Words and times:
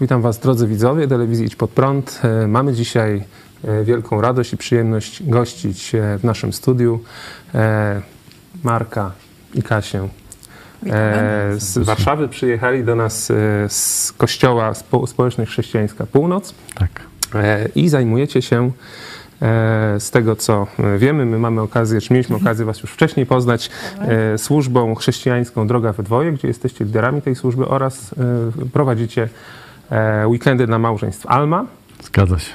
Witam 0.00 0.22
Was, 0.22 0.38
drodzy 0.38 0.66
widzowie 0.66 1.08
telewizji 1.08 1.46
Idź 1.46 1.56
Pod 1.56 1.70
Prąd. 1.70 2.20
E, 2.24 2.46
Mamy 2.46 2.72
dzisiaj 2.72 3.24
e, 3.64 3.84
wielką 3.84 4.20
radość 4.20 4.52
i 4.52 4.56
przyjemność 4.56 5.22
gościć 5.22 5.94
e, 5.94 6.18
w 6.18 6.24
naszym 6.24 6.52
studiu 6.52 7.00
Marka 8.64 9.12
i 9.54 9.62
Kasię. 9.62 10.08
Z 11.56 11.78
Warszawy 11.78 12.28
przyjechali 12.28 12.84
do 12.84 12.96
nas 12.96 13.32
z 13.68 14.12
kościoła 14.12 14.72
Spo- 14.72 15.06
Społeczność 15.06 15.50
Chrześcijańska 15.50 16.06
Północ 16.06 16.54
Tak. 16.74 16.90
i 17.74 17.88
zajmujecie 17.88 18.42
się 18.42 18.70
z 19.98 20.10
tego, 20.10 20.36
co 20.36 20.66
wiemy, 20.98 21.26
my 21.26 21.38
mamy 21.38 21.60
okazję, 21.60 22.00
czy 22.00 22.12
mieliśmy 22.12 22.36
okazję 22.36 22.64
Was 22.64 22.80
już 22.80 22.90
wcześniej 22.90 23.26
poznać, 23.26 23.70
służbą 24.36 24.94
chrześcijańską 24.94 25.66
Droga 25.66 25.92
we 25.92 26.02
Dwoje, 26.02 26.32
gdzie 26.32 26.48
jesteście 26.48 26.84
liderami 26.84 27.22
tej 27.22 27.34
służby 27.34 27.68
oraz 27.68 28.14
prowadzicie 28.72 29.28
weekendy 30.26 30.66
dla 30.66 30.78
małżeństw 30.78 31.26
Alma. 31.26 31.64
Zgadza 32.02 32.38
się. 32.38 32.52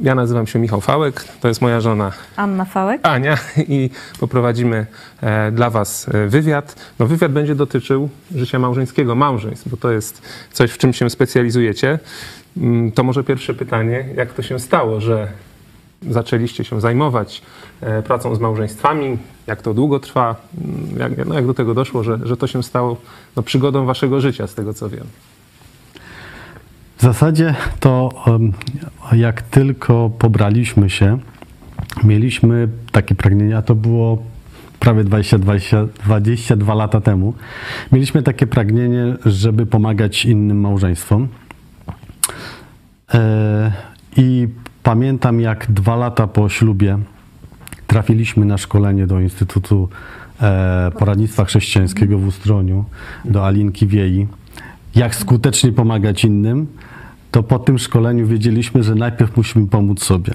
Ja 0.00 0.14
nazywam 0.14 0.46
się 0.46 0.58
Michał 0.58 0.80
Fałek, 0.80 1.24
to 1.40 1.48
jest 1.48 1.60
moja 1.62 1.80
żona 1.80 2.12
Anna 2.36 2.64
Fałek. 2.64 3.00
Ania 3.06 3.38
i 3.68 3.90
poprowadzimy 4.20 4.86
e, 5.22 5.52
dla 5.52 5.70
Was 5.70 6.08
e, 6.08 6.26
wywiad. 6.26 6.76
No, 6.98 7.06
wywiad 7.06 7.32
będzie 7.32 7.54
dotyczył 7.54 8.08
życia 8.34 8.58
małżeńskiego, 8.58 9.14
małżeństw, 9.14 9.68
bo 9.68 9.76
to 9.76 9.90
jest 9.90 10.22
coś, 10.52 10.70
w 10.70 10.78
czym 10.78 10.92
się 10.92 11.10
specjalizujecie. 11.10 11.98
Mm, 12.56 12.92
To 12.92 13.02
może 13.04 13.24
pierwsze 13.24 13.54
pytanie, 13.54 14.04
jak 14.16 14.32
to 14.32 14.42
się 14.42 14.58
stało, 14.58 15.00
że 15.00 15.28
zaczęliście 16.10 16.64
się 16.64 16.80
zajmować 16.80 17.42
e, 17.80 18.02
pracą 18.02 18.34
z 18.34 18.40
małżeństwami, 18.40 19.18
jak 19.46 19.62
to 19.62 19.74
długo 19.74 20.00
trwa, 20.00 20.36
Mm, 20.64 20.98
jak, 21.16 21.26
no, 21.26 21.34
jak 21.34 21.46
do 21.46 21.54
tego 21.54 21.74
doszło, 21.74 22.02
że, 22.02 22.18
że 22.22 22.36
to 22.36 22.46
się 22.46 22.62
stało 22.62 22.96
no, 23.36 23.42
przygodą 23.42 23.84
Waszego 23.86 24.20
życia, 24.20 24.46
z 24.46 24.54
tego 24.54 24.74
co 24.74 24.88
wiem. 24.88 25.06
W 26.96 27.02
zasadzie 27.02 27.54
to 27.80 28.24
jak 29.12 29.42
tylko 29.42 30.10
pobraliśmy 30.10 30.90
się, 30.90 31.18
mieliśmy 32.04 32.68
takie 32.92 33.14
pragnienie, 33.14 33.56
a 33.56 33.62
to 33.62 33.74
było 33.74 34.22
prawie 34.80 35.04
20, 35.04 35.38
20, 35.38 35.86
22 36.04 36.74
lata 36.74 37.00
temu. 37.00 37.34
Mieliśmy 37.92 38.22
takie 38.22 38.46
pragnienie, 38.46 39.14
żeby 39.26 39.66
pomagać 39.66 40.24
innym 40.24 40.60
małżeństwom. 40.60 41.28
E, 43.14 43.72
I 44.16 44.48
pamiętam, 44.82 45.40
jak 45.40 45.72
dwa 45.72 45.96
lata 45.96 46.26
po 46.26 46.48
ślubie 46.48 46.98
trafiliśmy 47.86 48.46
na 48.46 48.58
szkolenie 48.58 49.06
do 49.06 49.20
Instytutu 49.20 49.88
e, 50.40 50.90
Poradnictwa 50.98 51.44
Chrześcijańskiego 51.44 52.18
w 52.18 52.26
Ustroniu, 52.26 52.84
do 53.24 53.46
Alinki 53.46 53.86
Wiei. 53.86 54.26
Jak 54.94 55.14
skutecznie 55.14 55.72
pomagać 55.72 56.24
innym, 56.24 56.66
to 57.36 57.42
po 57.42 57.58
tym 57.58 57.78
szkoleniu 57.78 58.26
wiedzieliśmy, 58.26 58.82
że 58.82 58.94
najpierw 58.94 59.36
musimy 59.36 59.66
pomóc 59.66 60.04
sobie. 60.04 60.32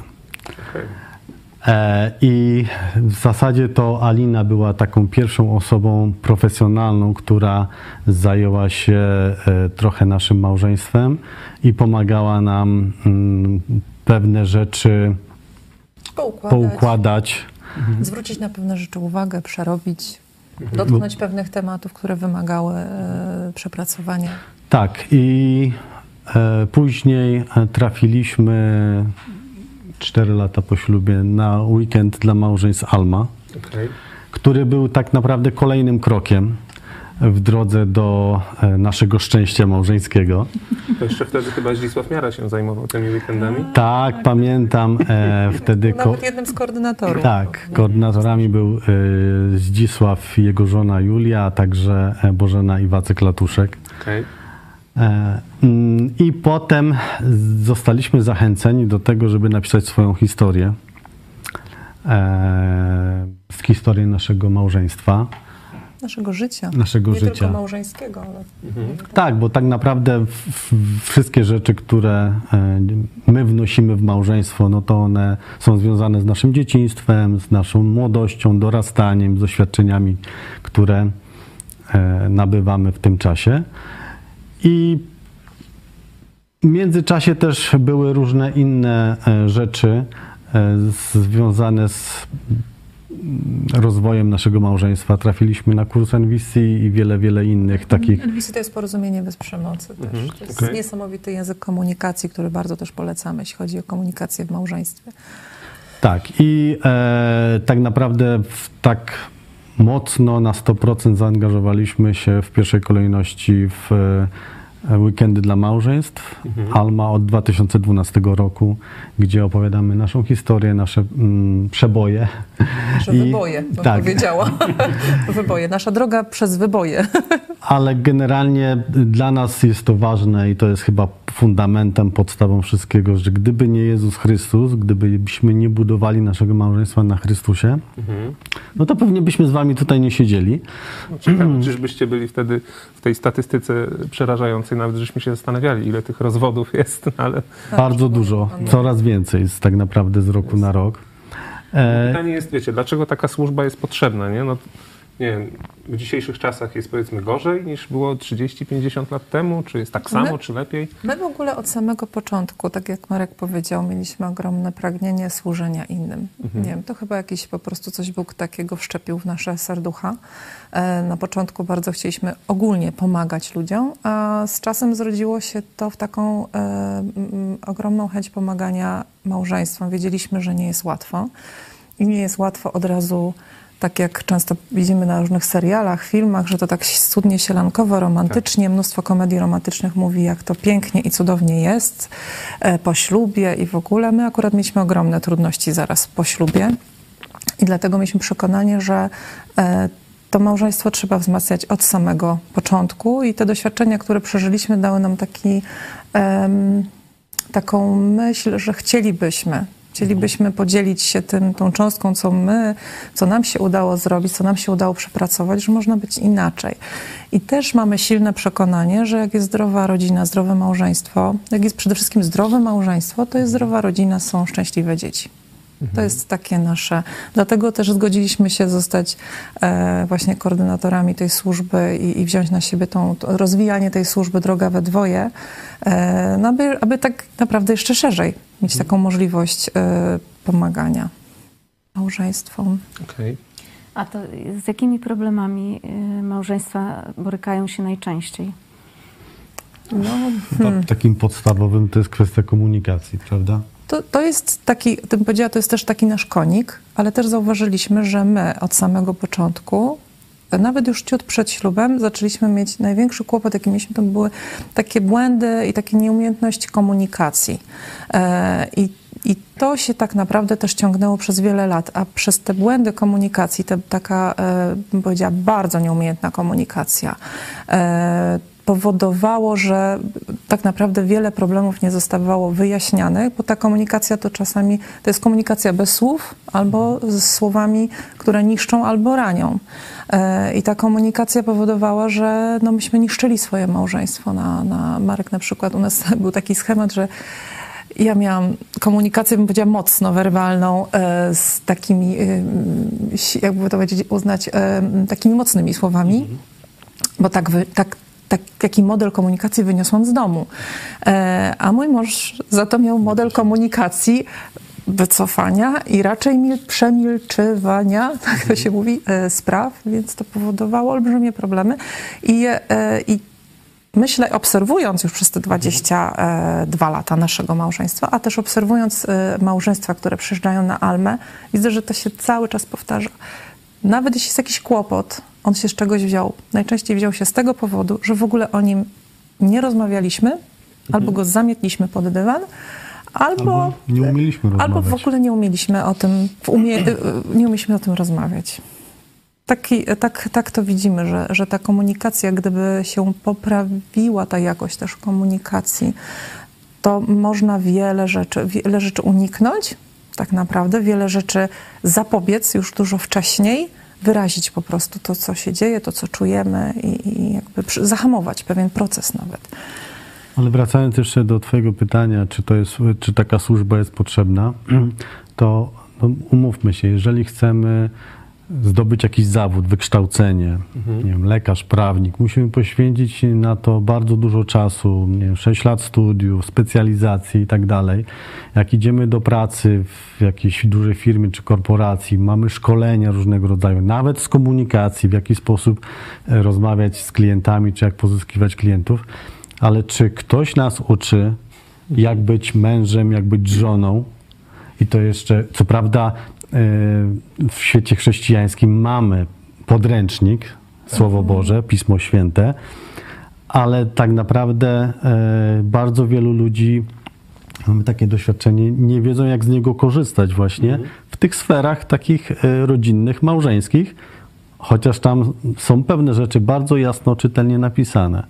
E, 1.68 2.12
I 2.22 2.66
w 2.96 3.14
zasadzie 3.14 3.70
to 3.70 4.00
Alina 4.04 4.44
była 4.44 4.74
taką 4.74 5.08
pierwszą 5.08 5.56
osobą 5.56 6.14
profesjonalną, 6.22 7.14
która 7.14 7.68
zajęła 8.08 8.70
się 8.70 8.94
e, 8.98 9.36
trochę 9.76 10.06
naszym 10.06 10.40
małżeństwem 10.40 11.18
i 11.64 11.74
pomagała 11.74 12.42
nam 12.42 12.94
mm, 13.06 13.62
pewne 14.06 14.46
rzeczy 14.46 15.16
Poukładać, 16.16 16.52
poukładać. 16.52 17.46
zwrócić 18.02 18.40
na 18.40 18.50
pewne 18.50 18.78
rzeczy 18.78 19.00
uwagę, 19.00 19.42
przerobić, 19.42 20.22
dotknąć 20.74 21.16
pewnych 21.16 21.50
tematów, 21.50 21.94
które 21.94 22.16
wymagały 22.16 22.74
e, 22.74 23.52
przepracowania. 23.56 24.30
Tak, 24.70 25.06
i 25.12 25.72
później 26.72 27.44
e, 27.58 27.68
trafiliśmy 27.68 29.06
4 30.00 30.34
lata 30.34 30.62
po 30.62 30.76
ślubie 30.76 31.24
na 31.24 31.62
weekend 31.64 32.18
dla 32.20 32.34
małżeństw 32.34 32.94
Alma. 32.94 33.28
Okay. 33.68 33.88
który 34.32 34.66
był 34.66 34.90
tak 34.90 35.14
naprawdę 35.14 35.52
kolejnym 35.52 36.00
krokiem 36.00 36.56
w 37.22 37.40
drodze 37.40 37.86
do 37.86 38.42
e, 38.62 38.78
naszego 38.78 39.20
szczęścia 39.20 39.68
małżeńskiego. 39.68 40.46
To 41.00 41.06
jeszcze 41.06 41.26
wtedy 41.26 41.52
chyba 41.52 41.76
Zdzisław 41.76 42.12
Miara 42.12 42.32
się 42.32 42.50
zajmował 42.50 42.88
tymi 42.88 43.10
weekendami. 43.10 43.66
Tak, 43.74 44.24
pamiętam 44.24 44.98
e, 45.10 45.50
wtedy. 45.58 45.94
Ko- 45.94 46.06
Nawet 46.06 46.24
jednym 46.24 46.46
z 46.46 46.54
koordynatorów. 46.54 47.24
tak, 47.24 47.70
koordynatorami 47.74 48.50
był 48.50 48.78
e, 48.78 48.80
Zdzisław 49.58 50.38
i 50.40 50.44
jego 50.44 50.68
żona 50.68 51.00
Julia, 51.00 51.44
a 51.44 51.52
także 51.52 52.16
e, 52.24 52.34
Bożena 52.34 52.80
i 52.80 52.88
Wacek 52.88 53.22
Latuszek. 53.22 53.78
Okay. 54.02 54.24
E, 55.02 55.42
mm, 55.64 56.18
I 56.20 56.34
potem 56.34 56.96
zostaliśmy 57.64 58.22
zachęceni 58.22 58.88
do 58.88 59.00
tego, 59.00 59.30
żeby 59.30 59.50
napisać 59.50 59.86
swoją 59.86 60.14
historię. 60.14 60.74
E, 62.06 63.28
z 63.52 63.64
historii 63.64 64.08
naszego 64.08 64.50
małżeństwa. 64.50 65.28
Naszego 66.02 66.34
życia. 66.34 66.70
Naszego 66.78 67.12
Nie 67.12 67.20
życia. 67.20 67.32
tylko 67.32 67.54
małżeńskiego, 67.54 68.22
ale 68.22 68.44
Tak, 69.14 69.36
bo 69.36 69.50
tak 69.50 69.64
naprawdę 69.64 70.26
wszystkie 71.02 71.44
rzeczy, 71.44 71.76
które 71.76 72.34
e, 72.54 72.80
my 73.28 73.46
wnosimy 73.46 73.96
w 73.96 74.02
małżeństwo, 74.02 74.70
no 74.70 74.82
to 74.82 74.98
one 74.98 75.38
są 75.60 75.78
związane 75.78 76.22
z 76.22 76.26
naszym 76.26 76.54
dzieciństwem, 76.54 77.40
z 77.40 77.52
naszą 77.52 77.84
młodością, 77.84 78.60
dorastaniem, 78.60 79.38
z 79.38 79.40
doświadczeniami, 79.40 80.18
które 80.64 81.12
nabywamy 82.30 82.92
w 82.92 83.00
tym 83.00 83.18
czasie. 83.18 83.64
I 84.64 85.00
w 86.64 86.66
międzyczasie 86.66 87.36
też 87.36 87.76
były 87.80 88.14
różne 88.14 88.52
inne 88.52 89.18
e, 89.28 89.50
rzeczy 89.50 90.06
e, 90.56 90.78
związane 91.14 91.90
z 91.90 92.28
rozwojem 93.74 94.30
naszego 94.30 94.60
małżeństwa. 94.60 95.18
Trafiliśmy 95.18 95.76
na 95.76 95.86
kurs 95.86 96.14
NVC 96.14 96.60
i 96.60 96.92
wiele, 96.92 97.18
wiele 97.18 97.46
innych 97.46 97.86
takich 97.86 98.24
NVC 98.24 98.54
to 98.54 98.60
jest 98.60 98.74
porozumienie 98.74 99.24
bez 99.24 99.38
przemocy 99.38 99.88
też. 99.88 99.98
Mhm, 100.06 100.30
To 100.30 100.46
jest 100.46 100.64
okej. 100.64 100.76
niesamowity 100.76 101.32
język 101.32 101.60
komunikacji, 101.60 102.30
który 102.30 102.50
bardzo 102.50 102.78
też 102.78 102.92
polecamy, 102.92 103.42
jeśli 103.42 103.56
chodzi 103.56 103.80
o 103.80 103.84
komunikację 103.84 104.46
w 104.46 104.52
małżeństwie. 104.52 105.12
Tak, 106.02 106.24
i 106.40 106.78
e, 106.86 107.60
tak 107.66 107.80
naprawdę 107.80 108.40
w, 108.50 108.70
tak 108.82 109.12
mocno 109.78 110.40
na 110.40 110.52
100% 110.52 111.16
zaangażowaliśmy 111.16 112.16
się 112.16 112.42
w 112.42 112.52
pierwszej 112.52 112.82
kolejności 112.82 113.68
w 113.70 113.92
e, 113.92 114.28
weekendy 114.98 115.42
dla 115.42 115.56
małżeństw 115.56 116.42
Alma 116.74 117.12
od 117.12 117.26
2012 117.26 118.22
roku, 118.24 118.78
gdzie 119.20 119.46
opowiadamy 119.46 119.96
naszą 119.96 120.24
historię, 120.24 120.74
nasze 120.74 121.04
mm, 121.18 121.70
przeboje. 121.70 122.28
Nasze 122.94 123.16
I- 123.16 123.20
wyboje, 123.20 123.62
bym 123.62 123.84
tak. 123.84 124.00
powiedziała. 124.02 124.52
wyboje. 125.34 125.68
Nasza 125.68 125.92
droga 125.92 126.24
przez 126.24 126.58
wyboje. 126.58 127.08
Ale 127.62 127.96
generalnie 127.96 128.84
dla 128.90 129.32
nas 129.32 129.64
jest 129.64 129.86
to 129.86 129.96
ważne 129.96 130.50
i 130.52 130.56
to 130.56 130.68
jest 130.70 130.84
chyba 130.84 131.08
fundamentem, 131.32 132.12
podstawą 132.12 132.62
wszystkiego, 132.62 133.18
że 133.18 133.32
gdyby 133.32 133.68
nie 133.68 133.82
Jezus 133.82 134.16
Chrystus, 134.18 134.76
gdybyśmy 134.76 135.54
nie 135.54 135.70
budowali 135.70 136.22
naszego 136.22 136.54
małżeństwa 136.54 137.04
na 137.04 137.18
Chrystusie, 137.18 137.78
Mhm. 137.98 138.34
no 138.76 138.86
to 138.86 138.96
pewnie 138.96 139.22
byśmy 139.22 139.48
z 139.48 139.52
wami 139.52 139.76
tutaj 139.76 140.00
nie 140.00 140.12
siedzieli. 140.12 140.60
No, 141.12 141.18
Ciekawe, 141.20 141.62
czyżbyście 141.64 142.08
byli 142.08 142.28
wtedy 142.28 142.62
w 142.96 143.02
tej 143.02 143.16
statystyce 143.16 143.74
przerażającej, 144.12 144.78
nawet 144.78 144.96
żeśmy 144.96 145.22
się 145.22 145.32
zastanawiali, 145.32 145.88
ile 145.88 146.02
tych 146.02 146.22
rozwodów 146.22 146.74
jest, 146.74 147.06
no, 147.06 147.12
ale 147.18 147.42
Bardzo 147.78 148.10
dużo, 148.10 148.50
coraz 148.68 149.02
więcej 149.02 149.42
jest 149.42 149.60
tak 149.60 149.76
naprawdę 149.76 150.22
z 150.22 150.30
roku 150.30 150.58
na 150.58 150.72
rok. 150.72 151.00
E, 151.74 152.08
pytanie 152.08 152.34
jest, 152.34 152.52
wiecie, 152.52 152.72
dlaczego 152.74 153.06
taka 153.06 153.28
służba 153.28 153.64
jest 153.64 153.82
potrzebna, 153.82 154.30
nie? 154.30 154.44
No, 154.44 154.58
nie 155.22 155.32
wiem, 155.32 155.52
w 155.88 155.96
dzisiejszych 155.98 156.40
czasach 156.40 156.76
jest 156.76 156.92
powiedzmy 156.92 157.22
gorzej 157.22 157.66
niż 157.66 157.88
było 157.88 158.16
30-50 158.16 159.12
lat 159.12 159.30
temu, 159.30 159.64
czy 159.64 159.80
jest 159.80 159.92
tak 159.92 160.10
samo, 160.10 160.32
My- 160.32 160.40
czy 160.40 160.54
lepiej? 160.54 160.88
My 161.04 161.18
w 161.18 161.24
ogóle 161.24 161.56
od 161.56 161.70
samego 161.70 162.08
początku, 162.08 162.70
tak 162.70 162.90
jak 162.90 163.10
Marek 163.10 163.36
powiedział, 163.36 163.84
mieliśmy 163.84 164.28
ogromne 164.28 164.72
pragnienie 164.72 165.30
służenia 165.30 165.86
innym. 165.86 166.28
Nie 166.56 166.62
wiem, 166.70 166.84
to 166.84 166.94
chyba 166.94 167.18
jakiś 167.18 167.48
po 167.48 167.60
prostu 167.60 167.92
coś 167.92 168.12
Bóg 168.12 168.34
takiego 168.34 168.76
wszczepił 168.76 169.20
w 169.20 169.26
nasze 169.26 169.58
serducha. 169.58 170.16
E, 170.72 171.04
Na 171.04 171.18
początku 171.18 171.64
bardzo 171.64 171.92
chcieliśmy 171.92 172.34
ogólnie 172.48 172.92
pomagać 172.92 173.56
ludziom, 173.56 173.94
a 174.04 174.44
z 174.48 174.62
czasem 174.62 174.96
zrodziło 174.96 175.42
się 175.42 175.62
to 175.78 175.90
w 175.90 175.98
taką 175.98 176.48
e, 176.56 177.04
ogromną 177.68 178.08
chęć 178.08 178.30
pomagania 178.30 179.06
małżeństwom. 179.26 179.90
Wiedzieliśmy, 179.90 180.42
że 180.42 180.56
nie 180.56 180.68
jest 180.68 180.84
łatwo 180.84 181.28
i 182.00 182.08
nie 182.08 182.18
jest 182.22 182.38
łatwo 182.38 182.74
od 182.74 182.86
razu 182.86 183.34
tak 183.82 184.00
jak 184.00 184.26
często 184.26 184.56
widzimy 184.72 185.06
na 185.06 185.20
różnych 185.22 185.46
serialach, 185.46 186.04
filmach, 186.04 186.48
że 186.48 186.58
to 186.58 186.68
tak 186.68 186.86
cudnie 186.86 187.40
sielankowo, 187.40 188.00
romantycznie, 188.00 188.70
mnóstwo 188.70 189.04
komedii 189.04 189.40
romantycznych 189.40 189.96
mówi, 189.96 190.24
jak 190.24 190.44
to 190.44 190.56
pięknie 190.56 191.02
i 191.02 191.12
cudownie 191.12 191.62
jest 191.62 192.10
e, 192.60 192.80
po 192.80 192.94
ślubie 192.94 193.54
i 193.54 193.66
w 193.66 193.76
ogóle. 193.76 194.12
My 194.12 194.26
akurat 194.26 194.54
mieliśmy 194.54 194.82
ogromne 194.82 195.22
trudności 195.22 195.72
zaraz 195.72 196.08
po 196.08 196.24
ślubie 196.24 196.70
i 197.60 197.66
dlatego 197.66 197.98
mieliśmy 197.98 198.20
przekonanie, 198.20 198.82
że 198.82 199.10
e, 199.58 199.90
to 200.32 200.40
małżeństwo 200.40 200.92
trzeba 200.92 201.20
wzmacniać 201.20 201.66
od 201.66 201.84
samego 201.84 202.38
początku 202.54 203.24
i 203.24 203.34
te 203.34 203.46
doświadczenia, 203.46 203.98
które 203.98 204.22
przeżyliśmy, 204.22 204.78
dały 204.78 205.00
nam 205.00 205.18
taki, 205.18 205.62
taką 207.52 207.96
myśl, 207.96 208.58
że 208.60 208.74
chcielibyśmy, 208.74 209.66
chcielibyśmy 209.94 210.52
podzielić 210.52 211.02
się 211.02 211.22
tym, 211.22 211.54
tą 211.54 211.72
cząstką, 211.72 212.16
co 212.16 212.32
my, 212.32 212.76
co 213.14 213.26
nam 213.26 213.44
się 213.44 213.60
udało 213.60 213.98
zrobić, 213.98 214.32
co 214.34 214.44
nam 214.44 214.58
się 214.58 214.72
udało 214.72 214.94
przepracować, 214.94 215.64
że 215.64 215.72
można 215.72 215.98
być 215.98 216.18
inaczej. 216.18 216.76
I 217.32 217.40
też 217.42 217.74
mamy 217.74 217.98
silne 217.98 218.34
przekonanie, 218.34 219.06
że 219.06 219.18
jak 219.18 219.34
jest 219.34 219.46
zdrowa 219.46 219.88
rodzina, 219.88 220.26
zdrowe 220.26 220.56
małżeństwo, 220.56 221.36
jak 221.52 221.64
jest 221.64 221.78
przede 221.78 221.96
wszystkim 221.96 222.24
zdrowe 222.24 222.60
małżeństwo, 222.60 223.26
to 223.26 223.38
jest 223.38 223.52
zdrowa 223.52 223.82
rodzina, 223.82 224.20
są 224.20 224.46
szczęśliwe 224.46 224.98
dzieci. 224.98 225.41
To 225.96 226.02
jest 226.02 226.28
takie 226.28 226.60
nasze. 226.60 227.04
Dlatego 227.34 227.72
też 227.72 227.92
zgodziliśmy 227.92 228.50
się 228.50 228.70
zostać 228.70 229.18
e, 229.62 230.06
właśnie 230.08 230.36
koordynatorami 230.36 231.16
tej 231.16 231.30
służby 231.30 231.98
i, 232.02 232.20
i 232.22 232.26
wziąć 232.26 232.52
na 232.52 232.62
siebie 232.62 232.88
tą, 232.88 233.16
to 233.16 233.38
rozwijanie 233.38 233.92
tej 233.92 234.06
służby 234.06 234.40
droga 234.40 234.70
we 234.70 234.82
dwoje, 234.82 235.32
e, 235.86 236.38
no 236.38 236.50
aby, 236.50 236.82
aby 236.82 236.98
tak 236.98 237.24
naprawdę 237.40 237.74
jeszcze 237.74 237.96
szerzej 237.96 238.34
mieć 238.62 238.78
taką 238.78 238.98
możliwość 238.98 239.70
e, 239.76 240.20
pomagania 240.44 241.10
małżeństwom. 241.96 242.78
Okej. 243.04 243.38
A 243.94 244.06
to 244.06 244.20
z 244.64 244.68
jakimi 244.68 245.00
problemami 245.00 245.82
y, 246.20 246.24
małżeństwa 246.24 247.12
borykają 247.18 247.68
się 247.68 247.84
najczęściej? 247.84 248.52
No, 249.92 250.10
Ta- 250.58 250.88
Takim 250.88 251.16
podstawowym 251.16 251.90
to 251.90 252.00
jest 252.00 252.10
kwestia 252.10 252.44
komunikacji, 252.44 253.20
prawda? 253.20 253.62
To, 253.92 254.02
to 254.02 254.22
jest 254.22 254.66
taki, 254.66 254.98
to 254.98 255.18
bym 255.18 255.26
powiedziała, 255.26 255.50
to 255.50 255.60
jest 255.60 255.70
też 255.70 255.84
taki 255.84 256.06
nasz 256.06 256.26
konik, 256.26 256.80
ale 256.96 257.12
też 257.12 257.28
zauważyliśmy, 257.28 258.06
że 258.06 258.26
my 258.26 258.60
od 258.60 258.76
samego 258.76 259.14
początku, 259.14 259.98
nawet 260.60 260.88
już 260.88 261.02
ciut 261.02 261.24
przed 261.24 261.52
ślubem, 261.52 262.00
zaczęliśmy 262.00 262.48
mieć 262.48 262.80
największy 262.80 263.24
kłopot, 263.24 263.54
jaki 263.54 263.70
mieliśmy, 263.70 263.96
to 263.96 264.02
były 264.02 264.30
takie 264.74 265.02
błędy 265.02 265.68
i 265.68 265.74
takie 265.74 265.98
nieumiejętności 265.98 266.68
komunikacji. 266.68 267.60
E, 268.14 268.68
I 268.78 268.90
i 269.26 269.36
to 269.58 269.78
się 269.78 269.94
tak 269.94 270.16
naprawdę 270.16 270.58
też 270.58 270.74
ciągnęło 270.74 271.18
przez 271.18 271.40
wiele 271.40 271.68
lat, 271.68 271.92
a 271.94 272.06
przez 272.06 272.40
te 272.40 272.54
błędy 272.54 272.94
komunikacji, 272.94 273.64
te, 273.64 273.78
taka, 273.90 274.34
e, 274.40 274.76
bym 274.92 275.02
powiedziała, 275.02 275.32
bardzo 275.32 275.80
nieumiejętna 275.80 276.32
komunikacja, 276.32 277.16
e, 277.70 278.40
powodowało, 278.66 279.56
że 279.56 280.00
tak 280.48 280.64
naprawdę 280.64 281.04
wiele 281.04 281.32
problemów 281.32 281.82
nie 281.82 281.92
zostawało 281.92 282.52
wyjaśnianych, 282.52 283.34
bo 283.38 283.44
ta 283.44 283.56
komunikacja 283.56 284.18
to 284.18 284.30
czasami 284.30 284.80
to 284.80 285.10
jest 285.10 285.20
komunikacja 285.20 285.74
bez 285.74 285.94
słów 285.94 286.36
albo 286.54 287.00
z 287.08 287.24
słowami, 287.24 287.90
które 288.18 288.44
niszczą 288.44 288.86
albo 288.86 289.16
ranią. 289.16 289.60
E, 290.10 290.54
I 290.54 290.64
ta 290.64 290.76
komunikacja 290.76 291.44
powodowała, 291.44 292.10
że 292.10 292.60
no 292.62 292.72
myśmy 292.72 293.00
niszczyli 293.00 293.38
swoje 293.38 293.68
małżeństwo. 293.68 294.34
Na, 294.34 294.64
na 294.64 295.00
Marek 295.00 295.32
na 295.32 295.40
przykład 295.40 295.76
u 295.76 295.80
nas 295.80 296.04
był 296.22 296.32
taki 296.32 296.56
schemat, 296.56 296.94
że 296.94 297.08
ja 298.00 298.16
miałam 298.16 298.54
komunikację, 298.80 299.38
bym 299.38 299.46
powiedziała, 299.46 299.66
mocno 299.72 300.14
werbalną 300.14 300.86
e, 300.92 301.36
z 301.36 301.62
takimi, 301.62 302.18
e, 302.20 302.44
jakby 303.42 303.64
to 303.64 303.78
powiedzieć, 303.78 304.06
uznać, 304.10 304.50
takimi 305.10 305.36
mocnymi 305.36 305.74
słowami, 305.74 306.28
bo 307.20 307.30
tak, 307.30 307.50
wy, 307.50 307.66
tak, 307.66 307.96
tak, 308.32 308.42
taki 308.60 308.84
model 308.84 309.12
komunikacji 309.12 309.64
wyniosłam 309.64 310.06
z 310.06 310.14
domu. 310.14 310.46
E, 311.06 311.56
a 311.58 311.72
mój 311.72 311.88
mąż 311.88 312.36
za 312.50 312.66
to 312.66 312.80
miał 312.80 313.00
model 313.00 313.32
komunikacji 313.32 314.26
wycofania 314.88 315.78
i 315.78 316.02
raczej 316.02 316.38
mil, 316.38 316.66
przemilczywania, 316.68 318.12
tak 318.26 318.46
to 318.48 318.56
się 318.56 318.72
mówi, 318.72 319.02
e, 319.06 319.30
spraw, 319.30 319.74
więc 319.86 320.16
to 320.16 320.24
powodowało 320.24 320.92
olbrzymie 320.92 321.32
problemy. 321.32 321.78
I, 322.24 322.46
e, 322.70 323.02
i 323.08 323.20
myślę, 323.96 324.32
obserwując 324.32 325.04
już 325.04 325.14
przez 325.14 325.32
te 325.32 325.40
22 325.40 326.90
lata 326.90 327.16
naszego 327.16 327.56
małżeństwa, 327.56 328.08
a 328.12 328.20
też 328.20 328.40
obserwując 328.40 329.08
małżeństwa, 329.42 329.94
które 329.94 330.18
przyjeżdżają 330.18 330.64
na 330.64 330.80
Almę, 330.80 331.18
widzę, 331.54 331.72
że 331.72 331.82
to 331.82 331.94
się 331.94 332.12
cały 332.12 332.48
czas 332.48 332.66
powtarza. 332.66 333.10
Nawet 333.84 334.14
jeśli 334.14 334.28
jest 334.28 334.38
jakiś 334.38 334.60
kłopot, 334.60 335.22
on 335.44 335.54
się 335.54 335.70
z 335.70 335.76
czegoś 335.76 336.04
wziął. 336.06 336.34
Najczęściej 336.54 336.98
wziął 336.98 337.14
się 337.14 337.26
z 337.26 337.34
tego 337.34 337.54
powodu, 337.54 338.00
że 338.04 338.16
w 338.16 338.24
ogóle 338.24 338.52
o 338.52 338.62
nim 338.62 338.86
nie 339.40 339.62
rozmawialiśmy, 339.62 340.38
albo 340.94 341.12
go 341.12 341.26
zamietliśmy 341.26 341.88
pod 341.88 342.08
dywan, 342.10 342.42
albo, 343.14 343.64
Albo 343.64 343.74
nie 343.90 344.02
umieliśmy 344.02 344.50
albo 344.60 344.82
w 344.82 344.84
rozmawiać. 344.84 345.02
ogóle 345.02 345.20
nie 345.20 345.32
umieliśmy 345.34 345.86
o 345.86 345.96
tym, 345.96 346.30
umie, 346.48 346.80
y, 346.80 346.98
nie 347.36 347.46
umieliśmy 347.46 347.76
o 347.76 347.80
tym 347.80 347.94
rozmawiać. 347.94 348.62
Taki, 349.46 349.86
tak, 350.00 350.30
tak 350.32 350.52
to 350.52 350.64
widzimy, 350.64 351.06
że, 351.08 351.28
że 351.30 351.48
ta 351.48 351.60
komunikacja, 351.60 352.32
gdyby 352.32 352.80
się 352.84 353.14
poprawiła 353.24 354.26
ta 354.26 354.40
jakość 354.40 354.78
też 354.78 354.96
komunikacji, 354.96 355.94
to 356.82 357.00
można 357.02 357.60
wiele 357.60 358.08
rzeczy, 358.08 358.46
wiele 358.46 358.82
rzeczy 358.82 359.02
uniknąć, 359.02 359.76
tak 360.16 360.32
naprawdę, 360.32 360.82
wiele 360.82 361.10
rzeczy 361.10 361.50
zapobiec 361.84 362.54
już 362.54 362.72
dużo 362.74 362.98
wcześniej, 362.98 363.70
wyrazić 364.02 364.52
po 364.52 364.62
prostu 364.62 365.00
to, 365.00 365.16
co 365.16 365.36
się 365.36 365.54
dzieje, 365.54 365.82
to, 365.82 365.92
co 365.92 366.08
czujemy 366.08 366.74
i, 366.84 367.20
i 367.20 367.34
jakby 367.34 367.64
zahamować 367.88 368.44
pewien 368.44 368.70
proces 368.70 369.14
nawet. 369.14 369.42
Ale 370.36 370.50
wracając 370.50 370.98
jeszcze 370.98 371.24
do 371.24 371.40
Twojego 371.40 371.74
pytania, 371.74 372.26
czy, 372.30 372.44
to 372.44 372.56
jest, 372.56 372.78
czy 373.00 373.14
taka 373.14 373.40
służba 373.40 373.78
jest 373.78 373.92
potrzebna, 373.92 374.54
to 375.36 375.72
no, 376.02 376.10
umówmy 376.32 376.74
się, 376.74 376.88
jeżeli 376.88 377.24
chcemy 377.24 377.90
zdobyć 378.64 379.04
jakiś 379.04 379.26
zawód, 379.26 379.68
wykształcenie, 379.68 380.58
nie 381.04 381.12
wiem, 381.12 381.26
lekarz, 381.26 381.64
prawnik, 381.64 382.20
musimy 382.20 382.50
poświęcić 382.50 383.26
na 383.36 383.56
to 383.56 383.82
bardzo 383.82 384.18
dużo 384.18 384.44
czasu, 384.44 385.08
nie 385.10 385.26
wiem, 385.26 385.36
6 385.36 385.66
lat 385.66 385.82
studiów, 385.82 386.46
specjalizacji 386.46 387.42
i 387.42 387.48
tak 387.48 387.66
dalej. 387.66 388.06
Jak 388.56 388.74
idziemy 388.74 389.08
do 389.08 389.22
pracy 389.22 389.84
w 389.86 390.22
jakiejś 390.22 390.66
dużej 390.66 390.94
firmie 390.94 391.32
czy 391.32 391.44
korporacji, 391.44 392.18
mamy 392.18 392.50
szkolenia 392.50 393.12
różnego 393.12 393.48
rodzaju, 393.48 393.82
nawet 393.82 394.20
z 394.20 394.30
komunikacji, 394.30 395.10
w 395.10 395.14
jaki 395.14 395.36
sposób 395.36 395.86
e, 396.28 396.44
rozmawiać 396.44 397.02
z 397.02 397.12
klientami, 397.12 397.74
czy 397.74 397.86
jak 397.86 397.96
pozyskiwać 397.96 398.56
klientów, 398.56 399.06
ale 399.60 399.84
czy 399.84 400.10
ktoś 400.10 400.56
nas 400.56 400.82
uczy, 400.88 401.34
jak 401.92 402.20
być 402.20 402.56
mężem, 402.56 403.12
jak 403.12 403.26
być 403.26 403.50
żoną, 403.50 404.04
i 404.82 404.88
to 404.88 405.02
jeszcze, 405.02 405.44
co 405.54 405.66
prawda, 405.66 406.12
w 407.50 407.56
świecie 407.56 407.96
chrześcijańskim 407.96 408.82
mamy 408.82 409.26
podręcznik, 409.66 410.46
Słowo 410.86 411.24
Boże, 411.24 411.64
Pismo 411.64 412.00
Święte, 412.00 412.54
ale 413.48 413.86
tak 413.86 414.12
naprawdę 414.12 414.94
e, 415.04 415.62
bardzo 415.64 416.08
wielu 416.08 416.34
ludzi, 416.34 416.84
mamy 417.68 417.84
takie 417.84 418.08
doświadczenie, 418.08 418.72
nie 418.72 419.02
wiedzą, 419.02 419.26
jak 419.26 419.46
z 419.46 419.48
niego 419.48 419.76
korzystać 419.76 420.34
właśnie 420.34 420.80
w 421.08 421.18
tych 421.18 421.36
sferach 421.36 421.86
takich 421.86 422.46
e, 422.46 422.66
rodzinnych, 422.66 423.24
małżeńskich, 423.24 423.96
chociaż 424.58 425.00
tam 425.00 425.34
są 425.58 425.84
pewne 425.84 426.14
rzeczy 426.14 426.40
bardzo 426.42 426.78
jasno, 426.78 427.16
czytelnie 427.16 427.58
napisane. 427.58 428.24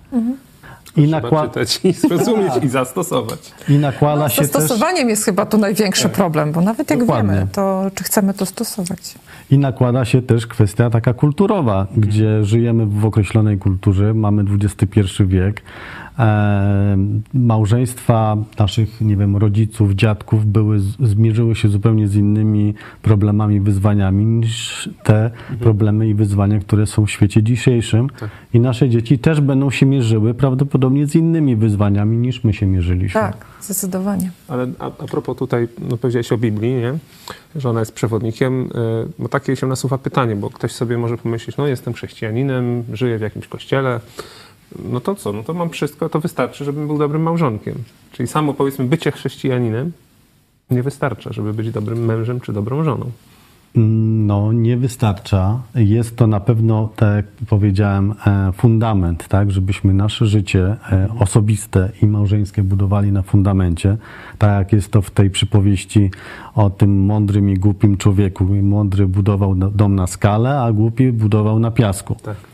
I, 0.96 1.02
Trzeba 1.08 1.20
nakła- 1.20 1.42
czytać 1.48 1.80
i 1.84 1.92
zrozumieć 1.92 2.52
i 2.62 2.68
zastosować. 2.68 3.52
I 3.68 3.72
nakłada 3.78 4.22
No, 4.22 4.28
się 4.28 4.44
z 4.44 4.50
też... 4.50 4.62
stosowaniem 4.64 5.08
jest 5.08 5.24
chyba 5.24 5.46
tu 5.46 5.58
największy 5.58 6.08
problem, 6.08 6.52
bo 6.52 6.60
nawet 6.60 6.90
jak 6.90 6.98
Dokładnie. 6.98 7.32
wiemy, 7.34 7.46
to 7.52 7.90
czy 7.94 8.04
chcemy 8.04 8.34
to 8.34 8.46
stosować. 8.46 9.14
I 9.50 9.58
nakłada 9.58 10.04
się 10.04 10.22
też 10.22 10.46
kwestia 10.46 10.90
taka 10.90 11.14
kulturowa, 11.14 11.86
gdzie 11.96 12.44
żyjemy 12.44 12.86
w 12.86 13.04
określonej 13.06 13.58
kulturze, 13.58 14.14
mamy 14.14 14.44
XXI 14.62 15.00
wiek. 15.26 15.62
E, 16.18 16.96
małżeństwa 17.34 18.36
naszych, 18.58 19.00
nie 19.00 19.16
wiem, 19.16 19.36
rodziców, 19.36 19.92
dziadków 19.92 20.46
były, 20.46 20.80
zmierzyły 21.00 21.54
się 21.54 21.68
zupełnie 21.68 22.08
z 22.08 22.14
innymi 22.16 22.74
problemami, 23.02 23.60
wyzwaniami 23.60 24.24
niż 24.24 24.88
te 25.02 25.30
problemy 25.60 26.08
i 26.08 26.14
wyzwania, 26.14 26.60
które 26.60 26.86
są 26.86 27.06
w 27.06 27.10
świecie 27.10 27.42
dzisiejszym. 27.42 28.08
I 28.54 28.60
nasze 28.60 28.88
dzieci 28.88 29.18
też 29.18 29.40
będą 29.40 29.70
się 29.70 29.86
mierzyły 29.86 30.34
prawdopodobnie 30.34 31.06
z 31.06 31.14
innymi 31.14 31.56
wyzwaniami 31.56 32.16
niż 32.16 32.44
my 32.44 32.52
się 32.52 32.66
mierzyliśmy. 32.66 33.20
Tak, 33.20 33.46
zdecydowanie. 33.60 34.30
Ale 34.48 34.66
a, 34.78 34.86
a 34.86 34.90
propos 34.90 35.36
tutaj, 35.36 35.68
no 35.90 35.96
powiedziałeś 35.96 36.32
o 36.32 36.38
Biblii, 36.38 36.74
nie? 36.74 36.94
że 37.56 37.70
ona 37.70 37.80
jest 37.80 37.92
przewodnikiem, 37.92 38.62
y, 38.62 38.68
bo 39.18 39.28
takie 39.28 39.56
się 39.56 39.66
nasuwa 39.66 39.98
pytanie, 39.98 40.36
bo 40.36 40.50
ktoś 40.50 40.72
sobie 40.72 40.98
może 40.98 41.18
pomyśleć, 41.18 41.56
no 41.56 41.66
jestem 41.66 41.94
chrześcijaninem, 41.94 42.84
żyję 42.92 43.18
w 43.18 43.20
jakimś 43.20 43.48
kościele, 43.48 44.00
no 44.92 45.00
to 45.00 45.14
co, 45.14 45.32
no 45.32 45.42
to 45.42 45.54
mam 45.54 45.70
wszystko, 45.70 46.08
to 46.08 46.20
wystarczy, 46.20 46.64
żebym 46.64 46.86
był 46.86 46.98
dobrym 46.98 47.22
małżonkiem. 47.22 47.74
Czyli 48.12 48.28
samo 48.28 48.54
powiedzmy 48.54 48.84
bycie 48.84 49.10
chrześcijaninem 49.12 49.92
nie 50.70 50.82
wystarcza, 50.82 51.32
żeby 51.32 51.54
być 51.54 51.70
dobrym 51.70 52.04
mężem 52.04 52.40
czy 52.40 52.52
dobrą 52.52 52.84
żoną. 52.84 53.10
No, 53.74 54.52
nie 54.52 54.76
wystarcza. 54.76 55.60
Jest 55.74 56.16
to 56.16 56.26
na 56.26 56.40
pewno, 56.40 56.88
tak 56.96 57.16
jak 57.16 57.26
powiedziałem, 57.48 58.14
e, 58.26 58.52
fundament, 58.52 59.28
tak, 59.28 59.50
żebyśmy 59.50 59.94
nasze 59.94 60.26
życie 60.26 60.76
e, 60.92 61.08
osobiste 61.18 61.90
i 62.02 62.06
małżeńskie 62.06 62.62
budowali 62.62 63.12
na 63.12 63.22
fundamencie. 63.22 63.96
Tak 64.38 64.58
jak 64.58 64.72
jest 64.72 64.90
to 64.90 65.02
w 65.02 65.10
tej 65.10 65.30
przypowieści 65.30 66.10
o 66.54 66.70
tym 66.70 67.04
mądrym 67.04 67.50
i 67.50 67.54
głupim 67.54 67.96
człowieku. 67.96 68.44
Mądry 68.44 69.06
budował 69.06 69.54
do- 69.54 69.70
dom 69.70 69.94
na 69.94 70.06
skalę, 70.06 70.60
a 70.60 70.72
głupi 70.72 71.12
budował 71.12 71.58
na 71.58 71.70
piasku. 71.70 72.16
Tak. 72.22 72.51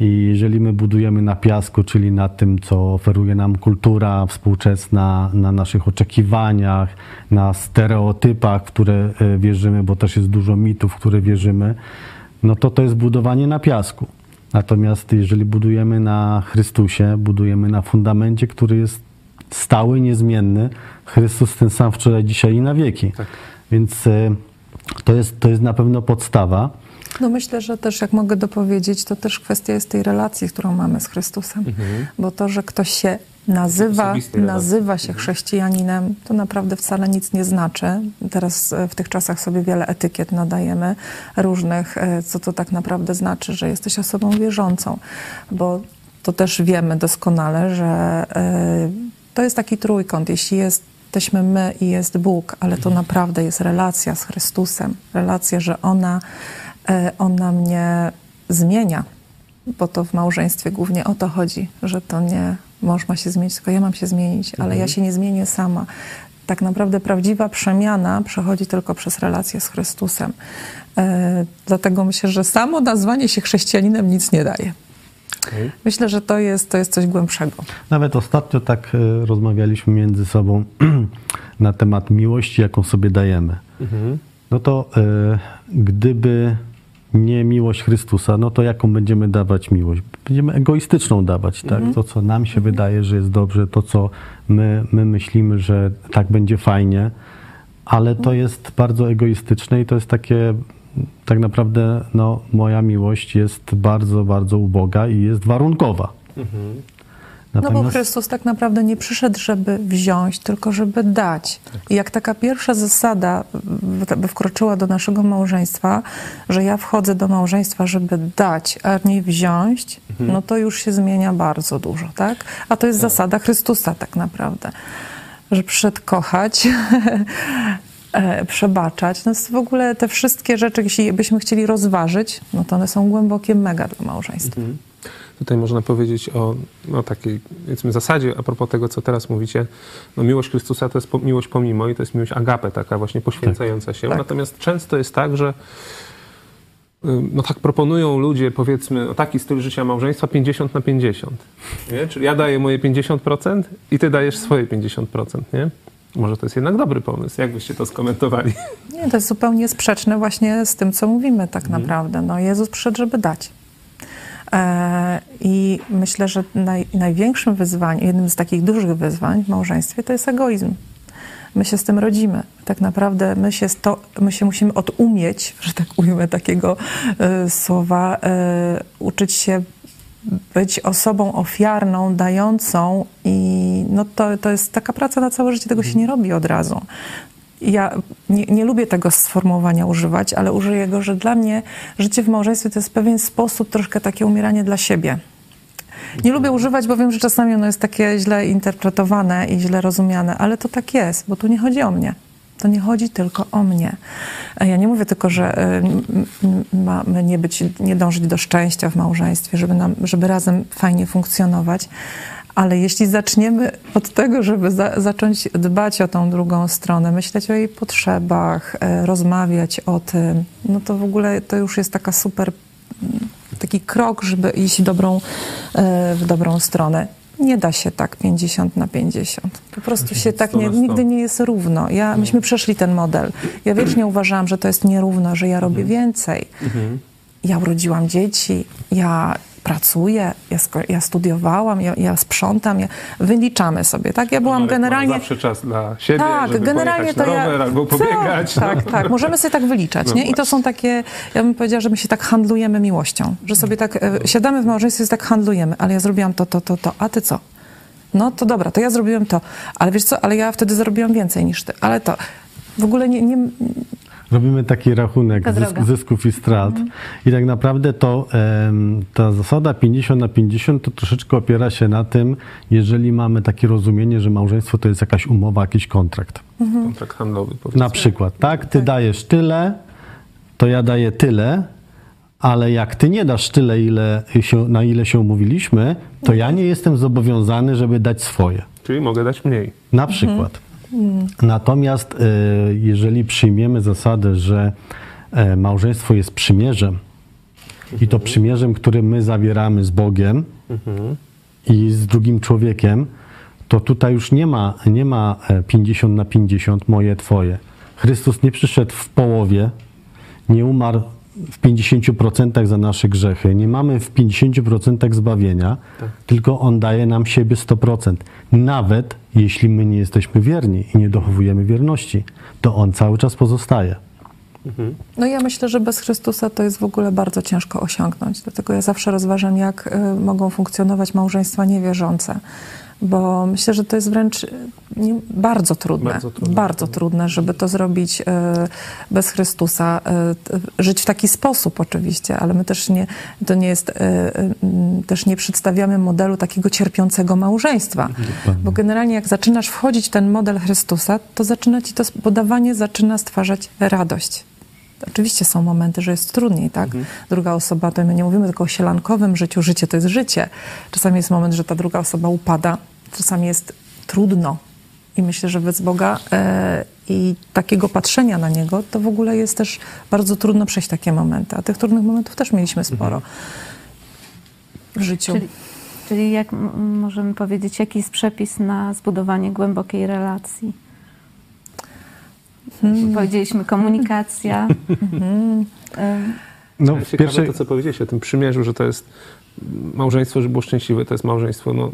I 0.00 0.26
jeżeli 0.28 0.60
my 0.60 0.72
budujemy 0.72 1.22
na 1.22 1.36
piasku, 1.36 1.84
czyli 1.84 2.12
na 2.12 2.28
tym, 2.28 2.58
co 2.58 2.94
oferuje 2.94 3.34
nam 3.34 3.56
kultura 3.56 4.26
współczesna, 4.26 5.30
na 5.34 5.52
naszych 5.52 5.88
oczekiwaniach, 5.88 6.96
na 7.30 7.54
stereotypach, 7.54 8.62
w 8.62 8.66
które 8.66 9.10
e, 9.20 9.38
wierzymy, 9.38 9.82
bo 9.82 9.96
też 9.96 10.16
jest 10.16 10.28
dużo 10.28 10.56
mitów, 10.56 10.92
w 10.92 10.96
które 10.96 11.20
wierzymy, 11.20 11.74
no 12.42 12.56
to 12.56 12.70
to 12.70 12.82
jest 12.82 12.94
budowanie 12.94 13.46
na 13.46 13.58
piasku. 13.58 14.06
Natomiast 14.52 15.12
jeżeli 15.12 15.44
budujemy 15.44 16.00
na 16.00 16.42
Chrystusie, 16.46 17.16
budujemy 17.18 17.68
na 17.68 17.82
fundamencie, 17.82 18.46
który 18.46 18.76
jest 18.76 19.02
stały, 19.50 20.00
niezmienny, 20.00 20.70
Chrystus 21.04 21.56
ten 21.56 21.70
sam 21.70 21.92
wczoraj, 21.92 22.24
dzisiaj 22.24 22.54
i 22.54 22.60
na 22.60 22.74
wieki. 22.74 23.12
Tak. 23.12 23.26
Więc 23.72 24.06
e, 24.06 24.34
to 25.04 25.14
jest, 25.14 25.40
to 25.40 25.48
jest 25.48 25.62
na 25.62 25.74
pewno 25.74 26.02
podstawa. 26.02 26.70
No 27.20 27.28
myślę, 27.28 27.60
że 27.60 27.78
też, 27.78 28.00
jak 28.00 28.12
mogę 28.12 28.36
dopowiedzieć, 28.36 29.04
to 29.04 29.16
też 29.16 29.40
kwestia 29.40 29.72
jest 29.72 29.88
tej 29.90 30.02
relacji, 30.02 30.48
którą 30.48 30.74
mamy 30.74 31.00
z 31.00 31.06
Chrystusem. 31.06 31.64
Bo 32.18 32.30
to, 32.30 32.48
że 32.48 32.62
ktoś 32.62 32.90
się 32.90 33.18
nazywa, 33.48 34.14
nazywa 34.34 34.98
się 34.98 35.12
chrześcijaninem, 35.12 36.14
to 36.24 36.34
naprawdę 36.34 36.76
wcale 36.76 37.08
nic 37.08 37.32
nie 37.32 37.44
znaczy. 37.44 37.86
Teraz 38.30 38.72
e, 38.72 38.88
w 38.88 38.94
tych 38.94 39.08
czasach 39.08 39.40
sobie 39.40 39.62
wiele 39.62 39.86
etykiet 39.86 40.32
nadajemy 40.32 40.96
różnych, 41.36 41.98
e, 41.98 42.22
co 42.22 42.40
to 42.40 42.52
tak 42.52 42.72
naprawdę 42.72 43.14
znaczy, 43.14 43.52
że 43.52 43.68
jesteś 43.68 43.98
osobą 43.98 44.30
wierzącą. 44.30 44.98
Bo 45.50 45.80
to 46.22 46.32
też 46.32 46.62
wiemy 46.62 46.96
doskonale, 46.96 47.74
że 47.74 47.84
e, 47.84 48.90
to 49.34 49.42
jest 49.42 49.56
taki 49.56 49.78
trójkąt. 49.78 50.28
Jeśli 50.28 50.58
jest 50.58 50.82
jesteśmy 51.08 51.42
my 51.42 51.74
i 51.80 51.88
jest 51.88 52.18
Bóg, 52.18 52.56
ale 52.60 52.76
to 52.76 52.90
naprawdę 52.90 53.44
jest 53.44 53.60
relacja 53.60 54.14
z 54.14 54.24
Chrystusem. 54.24 54.94
Relacja, 55.14 55.60
że 55.60 55.82
ona, 55.82 56.20
ona 57.18 57.52
mnie 57.52 58.12
zmienia, 58.48 59.04
bo 59.66 59.88
to 59.88 60.04
w 60.04 60.14
małżeństwie 60.14 60.70
głównie 60.70 61.04
o 61.04 61.14
to 61.14 61.28
chodzi, 61.28 61.68
że 61.82 62.00
to 62.00 62.20
nie 62.20 62.56
mąż 62.82 63.08
ma 63.08 63.16
się 63.16 63.30
zmienić, 63.30 63.54
tylko 63.54 63.70
ja 63.70 63.80
mam 63.80 63.94
się 63.94 64.06
zmienić, 64.06 64.52
ale 64.58 64.76
ja 64.76 64.88
się 64.88 65.02
nie 65.02 65.12
zmienię 65.12 65.46
sama. 65.46 65.86
Tak 66.46 66.62
naprawdę 66.62 67.00
prawdziwa 67.00 67.48
przemiana 67.48 68.22
przechodzi 68.22 68.66
tylko 68.66 68.94
przez 68.94 69.18
relację 69.18 69.60
z 69.60 69.68
Chrystusem. 69.68 70.32
E, 70.98 71.44
dlatego 71.66 72.04
myślę, 72.04 72.30
że 72.30 72.44
samo 72.44 72.80
nazwanie 72.80 73.28
się 73.28 73.40
chrześcijaninem 73.40 74.10
nic 74.10 74.32
nie 74.32 74.44
daje. 74.44 74.72
Okej. 75.46 75.70
Myślę, 75.84 76.08
że 76.08 76.22
to 76.22 76.38
jest, 76.38 76.70
to 76.70 76.78
jest 76.78 76.92
coś 76.92 77.06
głębszego. 77.06 77.56
Nawet 77.90 78.16
ostatnio 78.16 78.60
tak 78.60 78.94
e, 78.94 79.26
rozmawialiśmy 79.26 79.92
między 79.92 80.26
sobą 80.26 80.64
na 81.60 81.72
temat 81.72 82.10
miłości, 82.10 82.62
jaką 82.62 82.82
sobie 82.82 83.10
dajemy. 83.10 83.56
Mhm. 83.80 84.18
No 84.50 84.60
to 84.60 84.90
e, 84.96 85.38
gdyby 85.68 86.56
nie 87.14 87.44
miłość 87.44 87.82
Chrystusa, 87.82 88.38
no 88.38 88.50
to 88.50 88.62
jaką 88.62 88.92
będziemy 88.92 89.28
dawać 89.28 89.70
miłość? 89.70 90.02
Będziemy 90.24 90.52
egoistyczną 90.52 91.24
dawać, 91.24 91.62
tak? 91.62 91.82
To, 91.94 92.02
co 92.02 92.22
nam 92.22 92.46
się 92.46 92.60
wydaje, 92.60 93.04
że 93.04 93.16
jest 93.16 93.30
dobrze, 93.30 93.66
to, 93.66 93.82
co 93.82 94.10
my, 94.48 94.84
my 94.92 95.04
myślimy, 95.04 95.58
że 95.58 95.90
tak 96.10 96.26
będzie 96.30 96.56
fajnie, 96.56 97.10
ale 97.84 98.14
to 98.14 98.32
jest 98.32 98.72
bardzo 98.76 99.10
egoistyczne 99.10 99.80
i 99.80 99.86
to 99.86 99.94
jest 99.94 100.06
takie, 100.06 100.54
tak 101.24 101.38
naprawdę, 101.38 102.04
no, 102.14 102.40
moja 102.52 102.82
miłość 102.82 103.36
jest 103.36 103.74
bardzo, 103.74 104.24
bardzo 104.24 104.58
uboga 104.58 105.08
i 105.08 105.22
jest 105.22 105.44
warunkowa. 105.44 106.12
No 107.54 107.70
bo 107.70 107.82
Chrystus 107.82 108.28
tak 108.28 108.44
naprawdę 108.44 108.84
nie 108.84 108.96
przyszedł, 108.96 109.38
żeby 109.38 109.78
wziąć, 109.78 110.38
tylko 110.38 110.72
żeby 110.72 111.04
dać. 111.04 111.60
I 111.90 111.94
jak 111.94 112.10
taka 112.10 112.34
pierwsza 112.34 112.74
zasada 112.74 113.44
by 114.16 114.28
wkroczyła 114.28 114.76
do 114.76 114.86
naszego 114.86 115.22
małżeństwa, 115.22 116.02
że 116.48 116.64
ja 116.64 116.76
wchodzę 116.76 117.14
do 117.14 117.28
małżeństwa, 117.28 117.86
żeby 117.86 118.18
dać, 118.36 118.78
a 118.82 118.98
nie 119.04 119.22
wziąć, 119.22 120.00
no 120.20 120.42
to 120.42 120.56
już 120.56 120.82
się 120.82 120.92
zmienia 120.92 121.32
bardzo 121.32 121.78
dużo, 121.78 122.08
tak? 122.14 122.44
A 122.68 122.76
to 122.76 122.86
jest 122.86 123.00
zasada 123.00 123.38
Chrystusa 123.38 123.94
tak 123.94 124.16
naprawdę, 124.16 124.72
że 125.50 125.62
przyszedł 125.62 126.00
kochać, 126.04 126.68
e, 128.12 128.44
przebaczać. 128.44 129.24
No 129.24 129.32
w 129.50 129.54
ogóle 129.54 129.94
te 129.94 130.08
wszystkie 130.08 130.58
rzeczy, 130.58 130.82
jeśli 130.82 131.12
byśmy 131.12 131.38
chcieli 131.38 131.66
rozważyć, 131.66 132.40
no 132.54 132.64
to 132.64 132.76
one 132.76 132.88
są 132.88 133.10
głębokie 133.10 133.54
mega 133.54 133.88
dla 133.88 134.06
małżeństwa. 134.06 134.60
Tutaj 135.38 135.58
można 135.58 135.82
powiedzieć 135.82 136.28
o 136.28 136.54
no, 136.88 137.02
takiej 137.02 137.40
powiedzmy, 137.64 137.92
zasadzie, 137.92 138.34
a 138.38 138.42
propos 138.42 138.68
tego, 138.68 138.88
co 138.88 139.02
teraz 139.02 139.30
mówicie. 139.30 139.66
No, 140.16 140.22
miłość 140.22 140.50
Chrystusa 140.50 140.88
to 140.88 140.98
jest 140.98 141.10
po, 141.10 141.18
miłość 141.18 141.48
pomimo 141.48 141.88
i 141.88 141.94
to 141.94 142.02
jest 142.02 142.14
miłość 142.14 142.32
agape, 142.32 142.70
taka 142.70 142.98
właśnie 142.98 143.20
poświęcająca 143.20 143.94
się. 143.94 144.08
Tak. 144.08 144.18
Natomiast 144.18 144.58
często 144.58 144.96
jest 144.96 145.14
tak, 145.14 145.36
że 145.36 145.54
no 147.32 147.42
tak 147.42 147.58
proponują 147.58 148.18
ludzie, 148.18 148.50
powiedzmy, 148.50 149.10
o 149.10 149.14
taki 149.14 149.38
styl 149.38 149.60
życia 149.60 149.84
małżeństwa 149.84 150.26
50 150.26 150.74
na 150.74 150.80
50. 150.80 151.32
Nie? 151.92 152.06
Czyli 152.06 152.24
ja 152.24 152.34
daję 152.34 152.58
moje 152.58 152.78
50% 152.78 153.62
i 153.90 153.98
ty 153.98 154.10
dajesz 154.10 154.38
swoje 154.38 154.66
50%, 154.66 155.40
nie? 155.52 155.70
Może 156.16 156.36
to 156.36 156.46
jest 156.46 156.56
jednak 156.56 156.76
dobry 156.76 157.00
pomysł. 157.00 157.40
Jak 157.40 157.52
byście 157.52 157.74
to 157.74 157.86
skomentowali? 157.86 158.52
Nie, 158.92 159.10
to 159.10 159.16
jest 159.16 159.28
zupełnie 159.28 159.68
sprzeczne 159.68 160.18
właśnie 160.18 160.66
z 160.66 160.76
tym, 160.76 160.92
co 160.92 161.06
mówimy 161.06 161.48
tak 161.48 161.68
naprawdę. 161.68 162.22
No, 162.22 162.38
Jezus 162.38 162.68
przyszedł, 162.68 162.96
żeby 162.96 163.18
dać. 163.18 163.50
E, 164.52 165.20
I 165.40 165.80
myślę, 165.90 166.28
że 166.28 166.44
naj, 166.54 166.86
największym 166.94 167.54
wyzwaniem, 167.54 168.06
jednym 168.06 168.30
z 168.30 168.36
takich 168.36 168.62
dużych 168.62 168.96
wyzwań 168.96 169.44
w 169.44 169.48
małżeństwie 169.48 170.02
to 170.02 170.12
jest 170.12 170.28
egoizm. 170.28 170.74
My 171.54 171.64
się 171.64 171.78
z 171.78 171.84
tym 171.84 171.98
rodzimy. 171.98 172.42
Tak 172.64 172.80
naprawdę 172.80 173.36
my 173.36 173.52
się, 173.52 173.68
sto, 173.68 174.00
my 174.20 174.32
się 174.32 174.44
musimy 174.44 174.74
odumieć, 174.74 175.54
że 175.60 175.72
tak 175.72 175.86
ujmę 175.96 176.28
takiego 176.28 176.76
e, 177.18 177.50
słowa, 177.50 178.16
e, 178.22 178.84
uczyć 178.98 179.32
się 179.32 179.62
być 180.54 180.80
osobą 180.80 181.32
ofiarną, 181.32 182.16
dającą 182.16 183.04
i 183.24 183.84
no 183.90 184.04
to, 184.14 184.38
to 184.38 184.50
jest 184.50 184.72
taka 184.72 184.92
praca 184.92 185.20
na 185.20 185.30
całe 185.30 185.52
życie, 185.52 185.68
tego 185.68 185.82
się 185.82 185.98
nie 185.98 186.06
robi 186.06 186.32
od 186.32 186.44
razu. 186.44 186.80
Ja 187.60 187.90
nie, 188.30 188.44
nie 188.44 188.64
lubię 188.64 188.86
tego 188.86 189.10
sformułowania 189.10 189.86
używać, 189.86 190.34
ale 190.34 190.52
użyję 190.52 190.88
go, 190.88 191.02
że 191.02 191.14
dla 191.16 191.34
mnie 191.34 191.62
życie 191.98 192.22
w 192.22 192.28
małżeństwie 192.28 192.70
to 192.70 192.78
jest 192.78 192.90
pewien 192.90 193.18
sposób 193.18 193.70
troszkę 193.70 194.00
takie 194.00 194.26
umieranie 194.26 194.64
dla 194.64 194.76
siebie. 194.76 195.18
Nie 196.24 196.32
lubię 196.32 196.52
używać, 196.52 196.86
bo 196.86 196.96
wiem, 196.96 197.12
że 197.12 197.18
czasami 197.18 197.54
ono 197.54 197.66
jest 197.66 197.80
takie 197.80 198.18
źle 198.18 198.46
interpretowane 198.46 199.46
i 199.46 199.60
źle 199.60 199.80
rozumiane, 199.80 200.38
ale 200.38 200.56
to 200.58 200.68
tak 200.68 200.94
jest, 200.94 201.24
bo 201.28 201.36
tu 201.36 201.46
nie 201.46 201.58
chodzi 201.58 201.82
o 201.82 201.90
mnie. 201.90 202.14
To 202.58 202.68
nie 202.68 202.80
chodzi 202.80 203.10
tylko 203.10 203.46
o 203.52 203.62
mnie. 203.62 203.96
A 204.56 204.64
Ja 204.64 204.76
nie 204.76 204.88
mówię 204.88 205.06
tylko, 205.06 205.30
że 205.30 205.56
m- 205.56 206.02
mamy 206.72 207.22
nie, 207.22 207.38
być, 207.38 207.64
nie 207.80 207.96
dążyć 207.96 208.26
do 208.26 208.36
szczęścia 208.36 208.90
w 208.90 208.96
małżeństwie, 208.96 209.58
żeby, 209.58 209.74
nam, 209.74 209.94
żeby 210.04 210.28
razem 210.28 210.64
fajnie 210.70 211.06
funkcjonować, 211.06 211.88
ale 212.58 212.78
jeśli 212.78 213.06
zaczniemy 213.06 213.70
od 213.94 214.08
tego, 214.08 214.42
żeby 214.42 214.70
za, 214.70 215.00
zacząć 215.00 215.48
dbać 215.52 216.00
o 216.00 216.08
tą 216.08 216.30
drugą 216.30 216.68
stronę, 216.68 217.12
myśleć 217.12 217.50
o 217.50 217.54
jej 217.54 217.68
potrzebach, 217.68 218.76
e, 218.80 219.06
rozmawiać 219.06 219.80
o 219.80 220.00
tym, 220.00 220.44
no 220.64 220.80
to 220.84 220.98
w 220.98 221.02
ogóle 221.02 221.40
to 221.40 221.56
już 221.56 221.76
jest 221.76 221.92
taka 221.92 222.12
super 222.12 222.52
mm, 223.02 223.18
taki 223.58 223.80
krok, 223.80 224.22
żeby 224.22 224.50
iść 224.50 224.80
w 224.80 224.84
dobrą, 224.84 225.20
e, 225.74 226.14
w 226.14 226.26
dobrą 226.26 226.60
stronę. 226.60 227.06
Nie 227.40 227.58
da 227.58 227.72
się 227.72 227.90
tak 227.90 228.16
50 228.16 228.76
na 228.76 228.88
50. 228.88 229.60
Po 229.74 229.80
prostu 229.80 230.14
się 230.14 230.32
tak 230.32 230.50
100 230.50 230.58
nie, 230.58 230.66
na 230.66 230.72
100. 230.72 230.80
nigdy 230.80 231.04
nie 231.04 231.20
jest 231.20 231.40
równo. 231.40 231.90
Ja, 231.90 232.16
myśmy 232.16 232.40
przeszli 232.40 232.76
ten 232.76 232.94
model. 232.94 233.32
Ja 233.64 233.74
wiecznie 233.74 234.06
uważałam, 234.06 234.48
że 234.48 234.58
to 234.58 234.68
jest 234.68 234.84
nierówno, 234.84 235.36
że 235.36 235.48
ja 235.48 235.60
robię 235.60 235.84
więcej. 235.84 236.48
Ja 237.44 237.58
urodziłam 237.58 238.08
dzieci, 238.08 238.64
ja 238.92 239.38
pracuję, 239.68 240.32
ja, 240.50 240.58
ja 240.88 241.00
studiowałam, 241.00 241.80
ja, 241.80 241.94
ja 241.96 242.16
sprzątam, 242.16 242.80
ja, 242.80 242.88
wyliczamy 243.20 243.84
sobie, 243.84 244.12
tak? 244.12 244.32
Ja 244.32 244.40
byłam 244.40 244.62
Marek 244.62 244.70
generalnie... 244.70 245.14
zawsze 245.14 245.36
czas 245.36 245.60
dla 245.60 245.96
siebie, 245.98 246.18
Tak, 246.18 246.52
żeby 246.52 246.66
generalnie 246.66 247.14
to 247.14 247.26
ja. 247.26 247.42
albo 247.42 247.86
pobiegać. 247.86 248.54
Tak, 248.54 248.86
no. 248.86 248.92
tak. 248.92 249.10
Możemy 249.10 249.38
sobie 249.38 249.52
tak 249.52 249.66
wyliczać, 249.66 250.06
No 250.08 250.14
nie? 250.14 250.30
I 250.30 250.34
to 250.34 250.46
są 250.46 250.62
takie, 250.62 251.04
ja 251.34 251.42
bym 251.42 251.54
powiedziała, 251.54 251.80
że 251.80 251.88
my 251.88 251.96
się 251.96 252.08
tak 252.08 252.22
handlujemy 252.22 252.80
miłością. 252.80 253.34
Że 253.46 253.56
sobie 253.56 253.76
tak 253.76 253.96
e, 253.96 254.00
siadamy 254.24 254.62
w 254.62 254.66
małżeństwie 254.66 255.04
i 255.04 255.08
tak 255.08 255.22
handlujemy, 255.22 255.74
ale 255.78 255.92
ja 255.94 256.00
zrobiłam 256.00 256.34
to, 256.34 256.46
to, 256.46 256.60
to, 256.60 256.76
to, 256.76 256.92
a 256.98 257.08
ty 257.08 257.20
co? 257.20 257.38
No 258.14 258.30
to 258.30 258.46
dobra, 258.46 258.70
to 258.70 258.80
ja 258.80 258.90
zrobiłem 258.90 259.26
to, 259.26 259.40
ale 259.74 259.90
wiesz 259.90 260.04
co, 260.04 260.24
ale 260.24 260.36
ja 260.36 260.52
wtedy 260.52 260.74
zrobiłam 260.74 261.12
więcej 261.12 261.44
niż 261.44 261.64
ty, 261.64 261.72
ale 261.80 262.00
to. 262.00 262.16
W 262.78 262.84
ogóle 262.84 263.08
nie, 263.08 263.22
nie, 263.22 263.36
Robimy 264.32 264.64
taki 264.64 264.94
rachunek 264.94 265.52
zysk, 265.52 265.82
zysków 265.82 266.26
i 266.26 266.32
strat. 266.32 266.74
I 267.26 267.30
tak 267.30 267.44
naprawdę 267.44 267.92
to 267.92 268.28
ta 269.14 269.32
zasada 269.32 269.74
50 269.74 270.20
na 270.20 270.28
50 270.28 270.82
to 270.82 270.90
troszeczkę 270.90 271.36
opiera 271.36 271.70
się 271.70 271.88
na 271.88 272.04
tym, 272.04 272.36
jeżeli 272.70 273.12
mamy 273.12 273.42
takie 273.42 273.68
rozumienie, 273.68 274.20
że 274.20 274.30
małżeństwo 274.30 274.78
to 274.78 274.88
jest 274.88 275.00
jakaś 275.00 275.26
umowa, 275.26 275.60
jakiś 275.60 275.86
kontrakt. 275.86 276.40
Kontrakt 276.58 277.16
handlowy, 277.16 277.54
powiedzmy. 277.62 277.78
Na 277.78 277.90
przykład, 277.90 278.38
tak? 278.38 278.66
Ty 278.66 278.82
dajesz 278.82 279.24
tyle, 279.24 279.72
to 280.56 280.66
ja 280.66 280.82
daję 280.82 281.12
tyle, 281.12 281.62
ale 282.38 282.70
jak 282.70 282.94
ty 282.94 283.08
nie 283.08 283.24
dasz 283.24 283.50
tyle, 283.50 283.80
ile 283.80 284.22
się, 284.40 284.68
na 284.68 284.84
ile 284.84 285.06
się 285.06 285.18
umówiliśmy, 285.18 285.96
to 286.24 286.34
ja 286.34 286.50
nie 286.50 286.62
jestem 286.62 286.96
zobowiązany, 286.96 287.76
żeby 287.76 288.00
dać 288.00 288.22
swoje. 288.22 288.62
Czyli 288.84 289.00
mogę 289.00 289.24
dać 289.24 289.44
mniej. 289.44 289.72
Na 289.92 290.06
przykład. 290.06 290.60
Natomiast 291.42 292.14
e, 292.14 292.24
jeżeli 292.74 293.24
przyjmiemy 293.24 293.80
zasadę, 293.80 294.36
że 294.36 294.72
e, 295.32 295.56
małżeństwo 295.56 296.14
jest 296.14 296.30
przymierzem 296.30 296.98
i 298.00 298.08
to 298.08 298.18
przymierzem, 298.18 298.74
które 298.74 299.02
my 299.02 299.22
zawieramy 299.22 299.84
z 299.84 299.90
Bogiem 299.90 300.44
i 301.70 301.90
z 301.90 302.06
drugim 302.06 302.40
człowiekiem, 302.40 303.06
to 303.68 303.80
tutaj 303.80 304.12
już 304.12 304.32
nie 304.32 304.46
ma, 304.46 304.74
nie 304.86 305.04
ma 305.04 305.36
e, 305.48 305.62
50 305.62 306.14
na 306.14 306.24
50 306.24 306.88
moje, 306.88 307.16
twoje. 307.16 307.58
Chrystus 307.96 308.42
nie 308.42 308.52
przyszedł 308.52 308.92
w 308.92 309.08
połowie, 309.08 309.70
nie 310.48 310.64
umarł 310.66 311.02
w 311.50 311.60
50% 311.60 312.66
za 312.66 312.78
nasze 312.78 313.08
grzechy. 313.08 313.54
Nie 313.54 313.68
mamy 313.68 314.00
w 314.00 314.14
50% 314.14 315.14
zbawienia, 315.14 315.76
tylko 316.26 316.60
On 316.60 316.80
daje 316.80 317.06
nam 317.06 317.26
siebie 317.26 317.56
100%. 317.56 318.16
Nawet 318.52 319.14
jeśli 319.34 319.68
my 319.68 319.86
nie 319.86 319.98
jesteśmy 319.98 320.40
wierni 320.40 320.84
i 320.94 320.98
nie 320.98 321.08
dochowujemy 321.08 321.64
wierności, 321.64 322.24
to 322.60 322.74
On 322.74 322.92
cały 322.92 323.18
czas 323.18 323.36
pozostaje. 323.36 323.96
No 325.16 325.26
ja 325.26 325.40
myślę, 325.40 325.68
że 325.68 325.80
bez 325.80 325.98
Chrystusa 325.98 326.50
to 326.50 326.62
jest 326.62 326.78
w 326.78 326.84
ogóle 326.84 327.12
bardzo 327.12 327.42
ciężko 327.42 327.80
osiągnąć. 327.80 328.40
Dlatego 328.40 328.72
ja 328.72 328.82
zawsze 328.82 329.10
rozważam, 329.10 329.56
jak 329.56 329.86
y, 329.86 330.20
mogą 330.20 330.50
funkcjonować 330.50 331.14
małżeństwa 331.14 331.64
niewierzące. 331.64 332.40
Bo 333.02 333.46
myślę, 333.46 333.74
że 333.74 333.84
to 333.84 333.96
jest 333.96 334.10
wręcz 334.10 334.44
y, 334.44 334.48
nie, 334.96 335.20
bardzo 335.30 335.74
trudne. 335.74 336.10
Bardzo 336.10 336.30
trudne. 336.30 336.54
Bardzo 336.54 336.86
trudne, 336.86 337.28
żeby 337.28 337.54
to 337.54 337.68
zrobić 337.68 338.20
y, 338.20 338.24
bez 339.10 339.30
Chrystusa. 339.30 340.00
Y, 340.78 340.82
żyć 340.82 341.00
w 341.00 341.04
taki 341.04 341.28
sposób 341.28 341.80
oczywiście, 341.80 342.38
ale 342.38 342.54
my 342.54 342.64
też 342.64 342.88
nie, 342.88 343.06
to 343.46 343.54
nie 343.54 343.68
jest, 343.68 343.88
y, 343.88 343.92
y, 343.92 343.98
y, 345.00 345.02
też 345.06 345.26
nie 345.26 345.36
przedstawiamy 345.36 345.98
modelu 345.98 346.36
takiego 346.36 346.70
cierpiącego 346.70 347.36
małżeństwa. 347.36 348.08
Bo 348.64 348.72
generalnie 348.72 349.14
jak 349.14 349.28
zaczynasz 349.28 349.68
wchodzić 349.68 350.06
w 350.06 350.10
ten 350.10 350.30
model 350.30 350.58
Chrystusa, 350.58 351.20
to 351.34 351.44
zaczyna 351.44 351.82
ci 351.82 351.94
to 351.94 352.04
podawanie 352.22 352.74
zaczyna 352.74 353.18
stwarzać 353.18 353.68
radość. 353.80 354.44
Oczywiście 355.06 355.44
są 355.44 355.62
momenty, 355.62 356.02
że 356.02 356.10
jest 356.10 356.32
trudniej, 356.32 356.70
tak? 356.70 356.90
Druga 357.30 357.52
osoba, 357.52 357.90
to 357.90 358.04
my 358.04 358.14
nie 358.14 358.24
mówimy 358.24 358.46
tylko 358.46 358.64
o 358.64 358.66
sielankowym 358.66 359.36
życiu, 359.36 359.62
życie 359.62 359.86
to 359.86 359.96
jest 359.96 360.06
życie. 360.06 360.48
Czasami 360.90 361.16
jest 361.16 361.30
moment, 361.30 361.54
że 361.54 361.64
ta 361.64 361.74
druga 361.74 361.98
osoba 361.98 362.28
upada, 362.28 362.78
czasami 363.16 363.46
jest 363.46 363.72
trudno. 364.06 364.56
I 365.16 365.22
myślę, 365.22 365.48
że 365.48 365.60
bez 365.60 365.80
Boga 365.80 366.18
e, 366.32 366.84
i 367.08 367.34
takiego 367.52 367.88
patrzenia 367.88 368.38
na 368.38 368.48
Niego, 368.48 368.82
to 368.90 369.00
w 369.00 369.06
ogóle 369.06 369.36
jest 369.36 369.56
też 369.56 369.78
bardzo 370.10 370.36
trudno 370.36 370.66
przejść 370.66 370.88
takie 370.88 371.12
momenty. 371.12 371.56
A 371.56 371.62
tych 371.62 371.78
trudnych 371.78 372.02
momentów 372.04 372.36
też 372.36 372.52
mieliśmy 372.52 372.84
sporo 372.84 373.22
w 374.96 375.00
życiu. 375.02 375.32
Czyli, 375.32 375.48
czyli 376.08 376.32
jak 376.32 376.52
m- 376.52 376.98
możemy 376.98 377.34
powiedzieć, 377.34 377.78
jaki 377.78 377.98
jest 377.98 378.10
przepis 378.10 378.58
na 378.58 378.94
zbudowanie 378.94 379.50
głębokiej 379.52 380.06
relacji? 380.06 380.72
Powiedzieliśmy 383.14 383.64
komunikacja. 383.64 384.68
Ym, 384.90 385.64
No, 386.80 386.96
w 386.96 386.98
Ciekawe 386.98 387.16
pierwszej, 387.18 387.46
to, 387.46 387.52
co 387.52 387.64
powiedzieliście 387.64 388.04
o 388.04 388.06
tym 388.06 388.20
przymierzu, 388.20 388.64
że 388.64 388.74
to 388.74 388.84
jest 388.84 389.08
małżeństwo, 389.94 390.42
żeby 390.42 390.52
było 390.52 390.62
szczęśliwe, 390.62 391.04
to 391.04 391.14
jest 391.14 391.24
małżeństwo, 391.24 391.74
no 391.74 391.92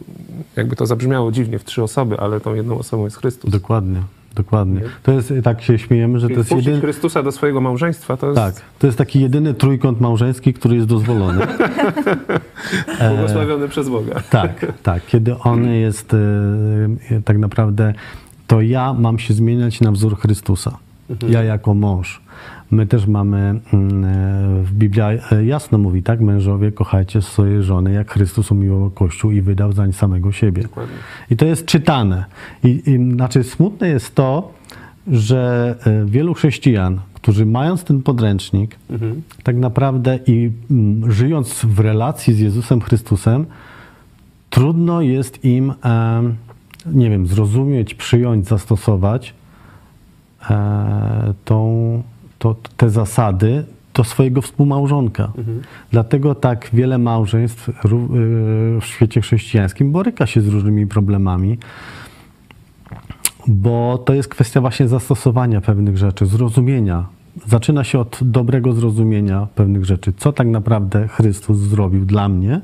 jakby 0.56 0.76
to 0.76 0.86
zabrzmiało 0.86 1.32
dziwnie, 1.32 1.58
w 1.58 1.64
trzy 1.64 1.82
osoby, 1.82 2.18
ale 2.18 2.40
tą 2.40 2.54
jedną 2.54 2.78
osobą 2.78 3.04
jest 3.04 3.16
Chrystus. 3.16 3.50
Dokładnie, 3.50 4.02
dokładnie. 4.34 4.80
To 5.02 5.12
jest, 5.12 5.32
tak 5.44 5.62
się 5.62 5.78
śmiejemy, 5.78 6.20
że 6.20 6.28
to 6.28 6.34
jest 6.34 6.50
jedyny... 6.50 6.80
Chrystusa 6.80 7.22
do 7.22 7.32
swojego 7.32 7.60
małżeństwa, 7.60 8.16
to 8.16 8.26
jest 8.26 8.38
Tak, 8.38 8.54
to 8.78 8.86
jest 8.86 8.98
taki 8.98 9.20
jedyny 9.20 9.54
trójkąt 9.54 10.00
małżeński, 10.00 10.54
który 10.54 10.76
jest 10.76 10.88
dozwolony. 10.88 11.46
błogosławiony 13.08 13.68
przez 13.68 13.88
Boga. 13.88 14.20
Tak, 14.30 14.66
tak. 14.82 15.06
Kiedy 15.06 15.38
on 15.38 15.64
jest 15.64 16.14
e, 16.14 16.16
e, 17.10 17.22
tak 17.22 17.38
naprawdę, 17.38 17.94
to 18.54 18.60
ja 18.60 18.94
mam 18.94 19.18
się 19.18 19.34
zmieniać 19.34 19.80
na 19.80 19.92
wzór 19.92 20.18
Chrystusa. 20.18 20.78
Ja 21.28 21.42
jako 21.42 21.74
mąż. 21.74 22.20
My 22.70 22.86
też 22.86 23.06
mamy, 23.06 23.38
mm, 23.38 23.62
w 24.64 24.72
Biblia 24.72 25.10
e, 25.32 25.44
jasno 25.44 25.78
mówi, 25.78 26.02
tak, 26.02 26.20
mężowie 26.20 26.72
kochajcie 26.72 27.22
swoje 27.22 27.62
żony, 27.62 27.92
jak 27.92 28.12
Chrystus 28.12 28.50
umiłował 28.50 28.90
Kościół 28.90 29.30
i 29.30 29.40
wydał 29.40 29.72
zań 29.72 29.92
samego 29.92 30.32
siebie. 30.32 30.62
Dokładnie. 30.62 30.96
I 31.30 31.36
to 31.36 31.46
jest 31.46 31.66
czytane. 31.66 32.24
I, 32.64 32.82
i 32.86 33.12
znaczy 33.14 33.44
smutne 33.44 33.88
jest 33.88 34.14
to, 34.14 34.52
że 35.12 35.74
e, 35.86 36.04
wielu 36.06 36.34
chrześcijan, 36.34 37.00
którzy 37.14 37.46
mając 37.46 37.84
ten 37.84 38.02
podręcznik, 38.02 38.76
tak 39.42 39.56
naprawdę 39.56 40.18
i 40.26 40.50
mm, 40.70 41.12
żyjąc 41.12 41.64
w 41.64 41.80
relacji 41.80 42.34
z 42.34 42.38
Jezusem 42.38 42.80
Chrystusem, 42.80 43.46
trudno 44.50 45.00
jest 45.00 45.44
im, 45.44 45.72
nie 46.86 47.10
wiem, 47.10 47.26
zrozumieć, 47.26 47.94
przyjąć, 47.94 48.46
zastosować 48.46 49.34
e, 50.50 51.34
tą, 51.44 52.02
to, 52.38 52.56
te 52.76 52.90
zasady 52.90 53.64
do 53.94 54.04
swojego 54.04 54.42
współmałżonka. 54.42 55.32
Dlatego 55.90 56.34
tak 56.34 56.70
wiele 56.72 56.98
małżeństw 56.98 57.68
y, 57.68 57.72
w 58.80 58.84
świecie 58.84 59.20
chrześcijańskim 59.20 59.92
boryka 59.92 60.26
się 60.26 60.40
z 60.40 60.48
różnymi 60.48 60.86
problemami, 60.86 61.58
bo 63.46 63.98
to 64.04 64.14
jest 64.14 64.28
kwestia 64.28 64.60
właśnie 64.60 64.88
zastosowania 64.88 65.60
pewnych 65.60 65.98
rzeczy, 65.98 66.26
zrozumienia. 66.26 67.06
Zaczyna 67.46 67.84
się 67.84 67.98
od 67.98 68.18
dobrego 68.22 68.72
zrozumienia 68.72 69.46
pewnych 69.54 69.84
rzeczy, 69.84 70.12
co 70.16 70.32
tak 70.32 70.46
naprawdę 70.46 71.08
Chrystus 71.08 71.58
zrobił 71.58 72.04
dla 72.04 72.28
mnie 72.28 72.54
e, 72.54 72.60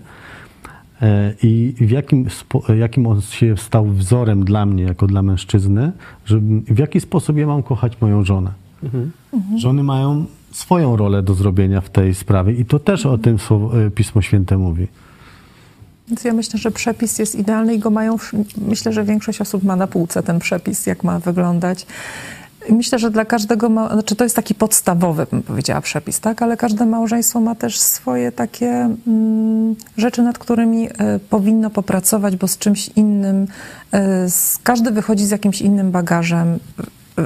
i 1.42 1.74
w 1.80 1.90
jakim, 1.90 2.26
jakim 2.78 3.06
on 3.06 3.20
się 3.20 3.56
stał 3.56 3.86
wzorem 3.86 4.44
dla 4.44 4.66
mnie, 4.66 4.82
jako 4.84 5.06
dla 5.06 5.22
mężczyzny, 5.22 5.92
że 6.24 6.40
w 6.68 6.78
jaki 6.78 7.00
sposób 7.00 7.36
ja 7.36 7.46
mam 7.46 7.62
kochać 7.62 7.92
moją 8.00 8.24
żonę. 8.24 8.50
Żony 9.56 9.82
mają 9.82 10.24
swoją 10.52 10.96
rolę 10.96 11.22
do 11.22 11.34
zrobienia 11.34 11.80
w 11.80 11.90
tej 11.90 12.14
sprawie 12.14 12.52
i 12.52 12.64
to 12.64 12.78
też 12.78 13.06
o 13.06 13.18
tym 13.18 13.36
słowo- 13.38 13.86
e, 13.86 13.90
Pismo 13.90 14.22
Święte 14.22 14.58
mówi. 14.58 14.86
Więc 16.08 16.24
ja 16.24 16.32
myślę, 16.32 16.58
że 16.58 16.70
przepis 16.70 17.18
jest 17.18 17.34
idealny 17.34 17.74
i 17.74 17.78
go 17.78 17.90
mają. 17.90 18.16
Myślę, 18.68 18.92
że 18.92 19.04
większość 19.04 19.40
osób 19.40 19.62
ma 19.64 19.76
na 19.76 19.86
półce 19.86 20.22
ten 20.22 20.38
przepis, 20.38 20.86
jak 20.86 21.04
ma 21.04 21.18
wyglądać. 21.18 21.86
Myślę, 22.68 22.98
że 22.98 23.10
dla 23.10 23.24
każdego, 23.24 23.68
ma, 23.68 23.92
znaczy 23.92 24.16
to 24.16 24.24
jest 24.24 24.36
taki 24.36 24.54
podstawowy, 24.54 25.26
bym 25.30 25.42
powiedziała, 25.42 25.80
przepis, 25.80 26.20
tak? 26.20 26.42
Ale 26.42 26.56
każde 26.56 26.86
małżeństwo 26.86 27.40
ma 27.40 27.54
też 27.54 27.78
swoje 27.78 28.32
takie 28.32 28.88
mm, 29.06 29.76
rzeczy, 29.96 30.22
nad 30.22 30.38
którymi 30.38 30.88
e, 30.88 31.18
powinno 31.30 31.70
popracować, 31.70 32.36
bo 32.36 32.48
z 32.48 32.58
czymś 32.58 32.88
innym, 32.88 33.46
e, 33.92 34.30
z, 34.30 34.58
każdy 34.62 34.90
wychodzi 34.90 35.26
z 35.26 35.30
jakimś 35.30 35.60
innym 35.62 35.90
bagażem, 35.90 36.58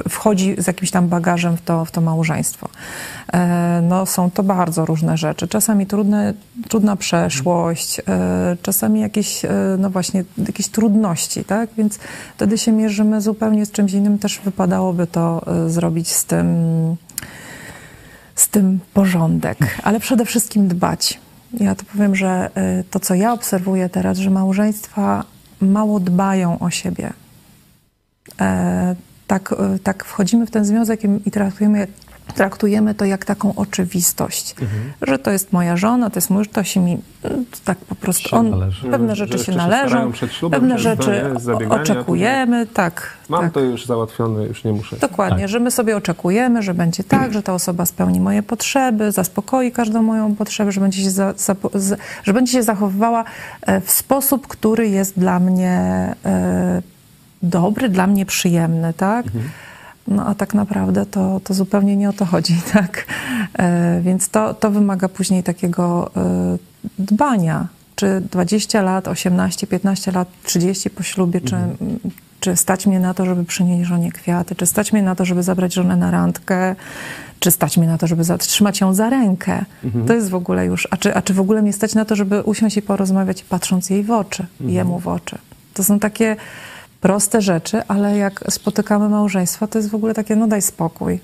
wchodzi 0.09 0.55
z 0.57 0.67
jakimś 0.67 0.91
tam 0.91 1.07
bagażem 1.07 1.57
w 1.57 1.61
to, 1.61 1.85
w 1.85 1.91
to 1.91 2.01
małżeństwo. 2.01 2.69
E, 3.33 3.81
No, 3.83 4.05
są 4.05 4.31
to 4.31 4.43
bardzo 4.43 4.85
różne 4.85 5.17
rzeczy. 5.17 5.47
Czasami 5.47 5.85
trudne, 5.85 6.33
trudna 6.69 6.95
przeszłość, 6.95 7.99
e, 7.99 8.57
czasami 8.61 9.01
jakieś, 9.01 9.45
e, 9.45 9.49
no 9.79 9.89
właśnie, 9.89 10.23
jakieś 10.47 10.67
trudności, 10.67 11.43
tak? 11.43 11.69
Więc 11.77 11.99
wtedy 12.35 12.57
się 12.57 12.71
mierzymy 12.71 13.21
zupełnie 13.21 13.65
z 13.65 13.71
czymś 13.71 13.93
innym. 13.93 14.19
Też 14.19 14.39
wypadałoby 14.39 15.07
to 15.07 15.45
zrobić 15.67 16.11
z 16.11 16.25
tym, 16.25 16.47
z 18.35 18.49
tym 18.49 18.79
porządek, 18.93 19.57
ale 19.83 19.99
przede 19.99 20.25
wszystkim 20.25 20.67
dbać. 20.67 21.19
Ja 21.53 21.75
to 21.75 21.83
powiem, 21.93 22.15
że 22.15 22.49
to, 22.91 22.99
co 22.99 23.13
ja 23.13 23.33
obserwuję 23.33 23.89
teraz, 23.89 24.17
że 24.17 24.29
małżeństwa 24.29 25.23
mało 25.61 25.99
dbają 25.99 26.59
o 26.59 26.69
siebie 26.69 27.13
tak, 29.27 29.51
e, 29.75 29.79
tak 29.79 30.05
wchodzimy 30.05 30.45
w 30.45 30.51
ten 30.51 30.65
związek 30.65 31.01
i, 31.25 31.31
traktujemy, 31.31 31.87
traktujemy 32.35 32.95
to 32.95 33.05
jak 33.05 33.25
taką 33.25 33.55
oczywistość, 33.55 34.55
że 35.01 35.19
to 35.19 35.31
jest 35.31 35.53
moja 35.53 35.77
żona, 35.77 36.09
to 36.09 36.17
jest 36.17 36.29
mój, 36.29 36.47
to 36.47 36.63
się 36.63 36.79
mi 36.79 36.97
mm, 37.23 37.45
tak 37.65 37.77
po 37.77 37.95
prostu, 37.95 38.29
Się 38.29 38.35
on, 38.37 38.49
należy. 38.49 38.87
pewne 38.89 39.15
rzeczy 39.15 39.37
się 39.37 39.43
się 39.43 39.51
należą, 39.55 40.11
przed 40.11 40.33
ślubem, 40.33 40.59
pewne 40.59 40.79
rzeczy 40.79 41.23
o- 41.69 41.75
oczekujemy, 41.75 42.67
tak. 42.67 43.13
Mam 43.29 43.41
tak. 43.41 43.53
to 43.53 43.59
już 43.59 43.85
załatwione, 43.85 44.43
już 44.45 44.63
nie 44.63 44.73
muszę. 44.73 44.95
Dokładnie, 44.97 45.47
że 45.47 45.59
my 45.59 45.71
sobie 45.71 45.97
oczekujemy, 45.97 46.61
że 46.63 46.73
będzie 46.73 47.03
tak, 47.03 47.33
że 47.33 47.43
ta 47.43 47.53
osoba 47.53 47.85
spełni 47.85 48.19
moje 48.19 48.43
potrzeby, 48.43 49.11
zaspokoi 49.11 49.71
każdą 49.71 50.01
moją 50.03 50.35
potrzebę, 50.35 50.71
że 50.71 50.81
będzie 50.81 51.01
się, 51.03 51.11
za, 51.11 51.31
zapo- 51.31 51.79
z, 51.79 51.99
że 52.23 52.33
będzie 52.33 52.51
się 52.51 52.63
zachowywała 52.63 53.23
e, 53.61 53.81
w 53.81 53.91
sposób, 53.91 54.47
który 54.47 54.89
jest 54.89 55.19
dla 55.19 55.39
mnie 55.39 55.71
e, 56.25 56.81
dobry, 57.43 57.89
dla 57.89 58.07
mnie 58.07 58.25
przyjemny, 58.25 58.93
tak? 58.93 59.25
No 60.07 60.27
a 60.27 60.35
tak 60.35 60.53
naprawdę 60.53 61.05
to, 61.05 61.41
to 61.43 61.53
zupełnie 61.53 61.95
nie 61.95 62.09
o 62.09 62.13
to 62.13 62.25
chodzi, 62.25 62.61
tak? 62.73 63.05
E, 63.59 64.01
więc 64.01 64.29
to, 64.29 64.53
to 64.53 64.71
wymaga 64.71 65.09
później 65.09 65.43
takiego 65.43 66.11
e, 66.17 66.57
dbania. 66.99 67.67
Czy 67.95 68.21
20 68.31 68.81
lat, 68.81 69.07
18, 69.07 69.67
15 69.67 70.11
lat, 70.11 70.27
30 70.43 70.89
po 70.89 71.03
ślubie, 71.03 71.41
czy, 71.41 71.55
czy 72.39 72.55
stać 72.55 72.87
mnie 72.87 72.99
na 72.99 73.13
to, 73.13 73.25
żeby 73.25 73.45
przynieść 73.45 73.89
żonie 73.89 74.11
kwiaty, 74.11 74.55
czy 74.55 74.65
stać 74.65 74.93
mnie 74.93 75.03
na 75.03 75.15
to, 75.15 75.25
żeby 75.25 75.43
zabrać 75.43 75.73
żonę 75.73 75.97
na 75.97 76.11
randkę, 76.11 76.75
czy 77.39 77.51
stać 77.51 77.77
mnie 77.77 77.87
na 77.87 77.97
to, 77.97 78.07
żeby 78.07 78.23
zatrzymać 78.23 78.81
ją 78.81 78.93
za 78.93 79.09
rękę. 79.09 79.65
To 80.07 80.13
jest 80.13 80.29
w 80.29 80.35
ogóle 80.35 80.65
już, 80.65 80.87
a 80.91 80.97
czy, 80.97 81.15
a 81.15 81.21
czy 81.21 81.33
w 81.33 81.39
ogóle 81.39 81.61
mnie 81.61 81.73
stać 81.73 81.95
na 81.95 82.05
to, 82.05 82.15
żeby 82.15 82.41
usiąść 82.41 82.77
i 82.77 82.81
porozmawiać, 82.81 83.43
patrząc 83.43 83.89
jej 83.89 84.03
w 84.03 84.11
oczy, 84.11 84.45
jemu 84.59 84.99
w 84.99 85.07
oczy. 85.07 85.37
To 85.73 85.83
są 85.83 85.99
takie 85.99 86.35
proste 87.01 87.41
rzeczy, 87.41 87.81
ale 87.87 88.17
jak 88.17 88.43
spotykamy 88.49 89.09
małżeństwo, 89.09 89.67
to 89.67 89.79
jest 89.79 89.89
w 89.89 89.95
ogóle 89.95 90.13
takie, 90.13 90.35
no 90.35 90.47
daj 90.47 90.61
spokój. 90.61 91.19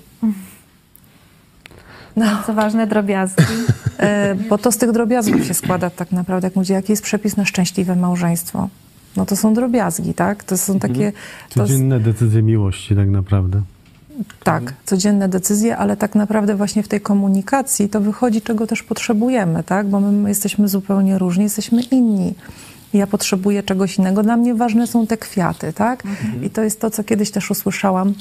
No. 2.15 2.25
Co 2.47 2.53
ważne, 2.53 2.88
drobiazgi. 2.88 3.43
E, 3.97 4.36
bo 4.36 4.57
to 4.57 4.71
z 4.71 4.77
tych 4.77 4.91
drobiazgów 4.91 5.45
się 5.45 5.53
składa 5.53 5.89
tak 5.89 6.12
naprawdę. 6.12 6.47
Jak 6.47 6.55
mówię, 6.55 6.75
jaki 6.75 6.91
jest 6.91 7.03
przepis 7.03 7.38
na 7.38 7.45
szczęśliwe 7.45 7.95
małżeństwo? 7.95 8.69
No 9.17 9.25
to 9.25 9.36
są 9.36 9.53
drobiazgi, 9.53 10.13
tak? 10.13 10.43
To 10.43 10.57
są 10.57 10.79
takie... 10.79 11.12
To, 11.49 11.60
Codzienne 11.60 11.99
decyzje 11.99 12.41
miłości 12.41 12.95
tak 12.95 13.10
naprawdę. 13.10 13.62
tak, 14.43 14.73
codzienne 14.86 15.29
decyzje, 15.29 15.77
ale 15.77 15.97
tak 15.97 16.15
naprawdę 16.15 16.55
właśnie 16.55 16.84
w 16.84 16.88
tej 16.88 17.01
komunikacji 17.01 17.89
to 17.89 18.01
wychodzi, 18.01 18.41
czego 18.41 18.67
też 18.67 18.84
potrzebujemy, 18.84 19.63
tak? 19.63 19.88
Bo 19.88 19.99
my 19.99 20.29
jesteśmy 20.29 20.67
zupełnie 20.67 21.17
różni, 21.17 21.43
jesteśmy 21.43 21.81
inni. 21.81 22.34
Ja 22.93 23.08
potrzebuję 23.08 23.63
czegoś 23.63 23.97
innego. 23.97 24.23
Dla 24.23 24.38
mnie 24.38 24.56
ważne 24.56 24.88
są 24.88 25.08
te 25.08 25.17
kwiaty, 25.17 25.73
tak? 25.73 26.04
I 26.41 26.49
to 26.49 26.63
jest 26.63 26.82
to, 26.82 26.89
co 26.89 27.04
kiedyś 27.04 27.32
też 27.32 27.51
usłyszałam, 27.51 28.13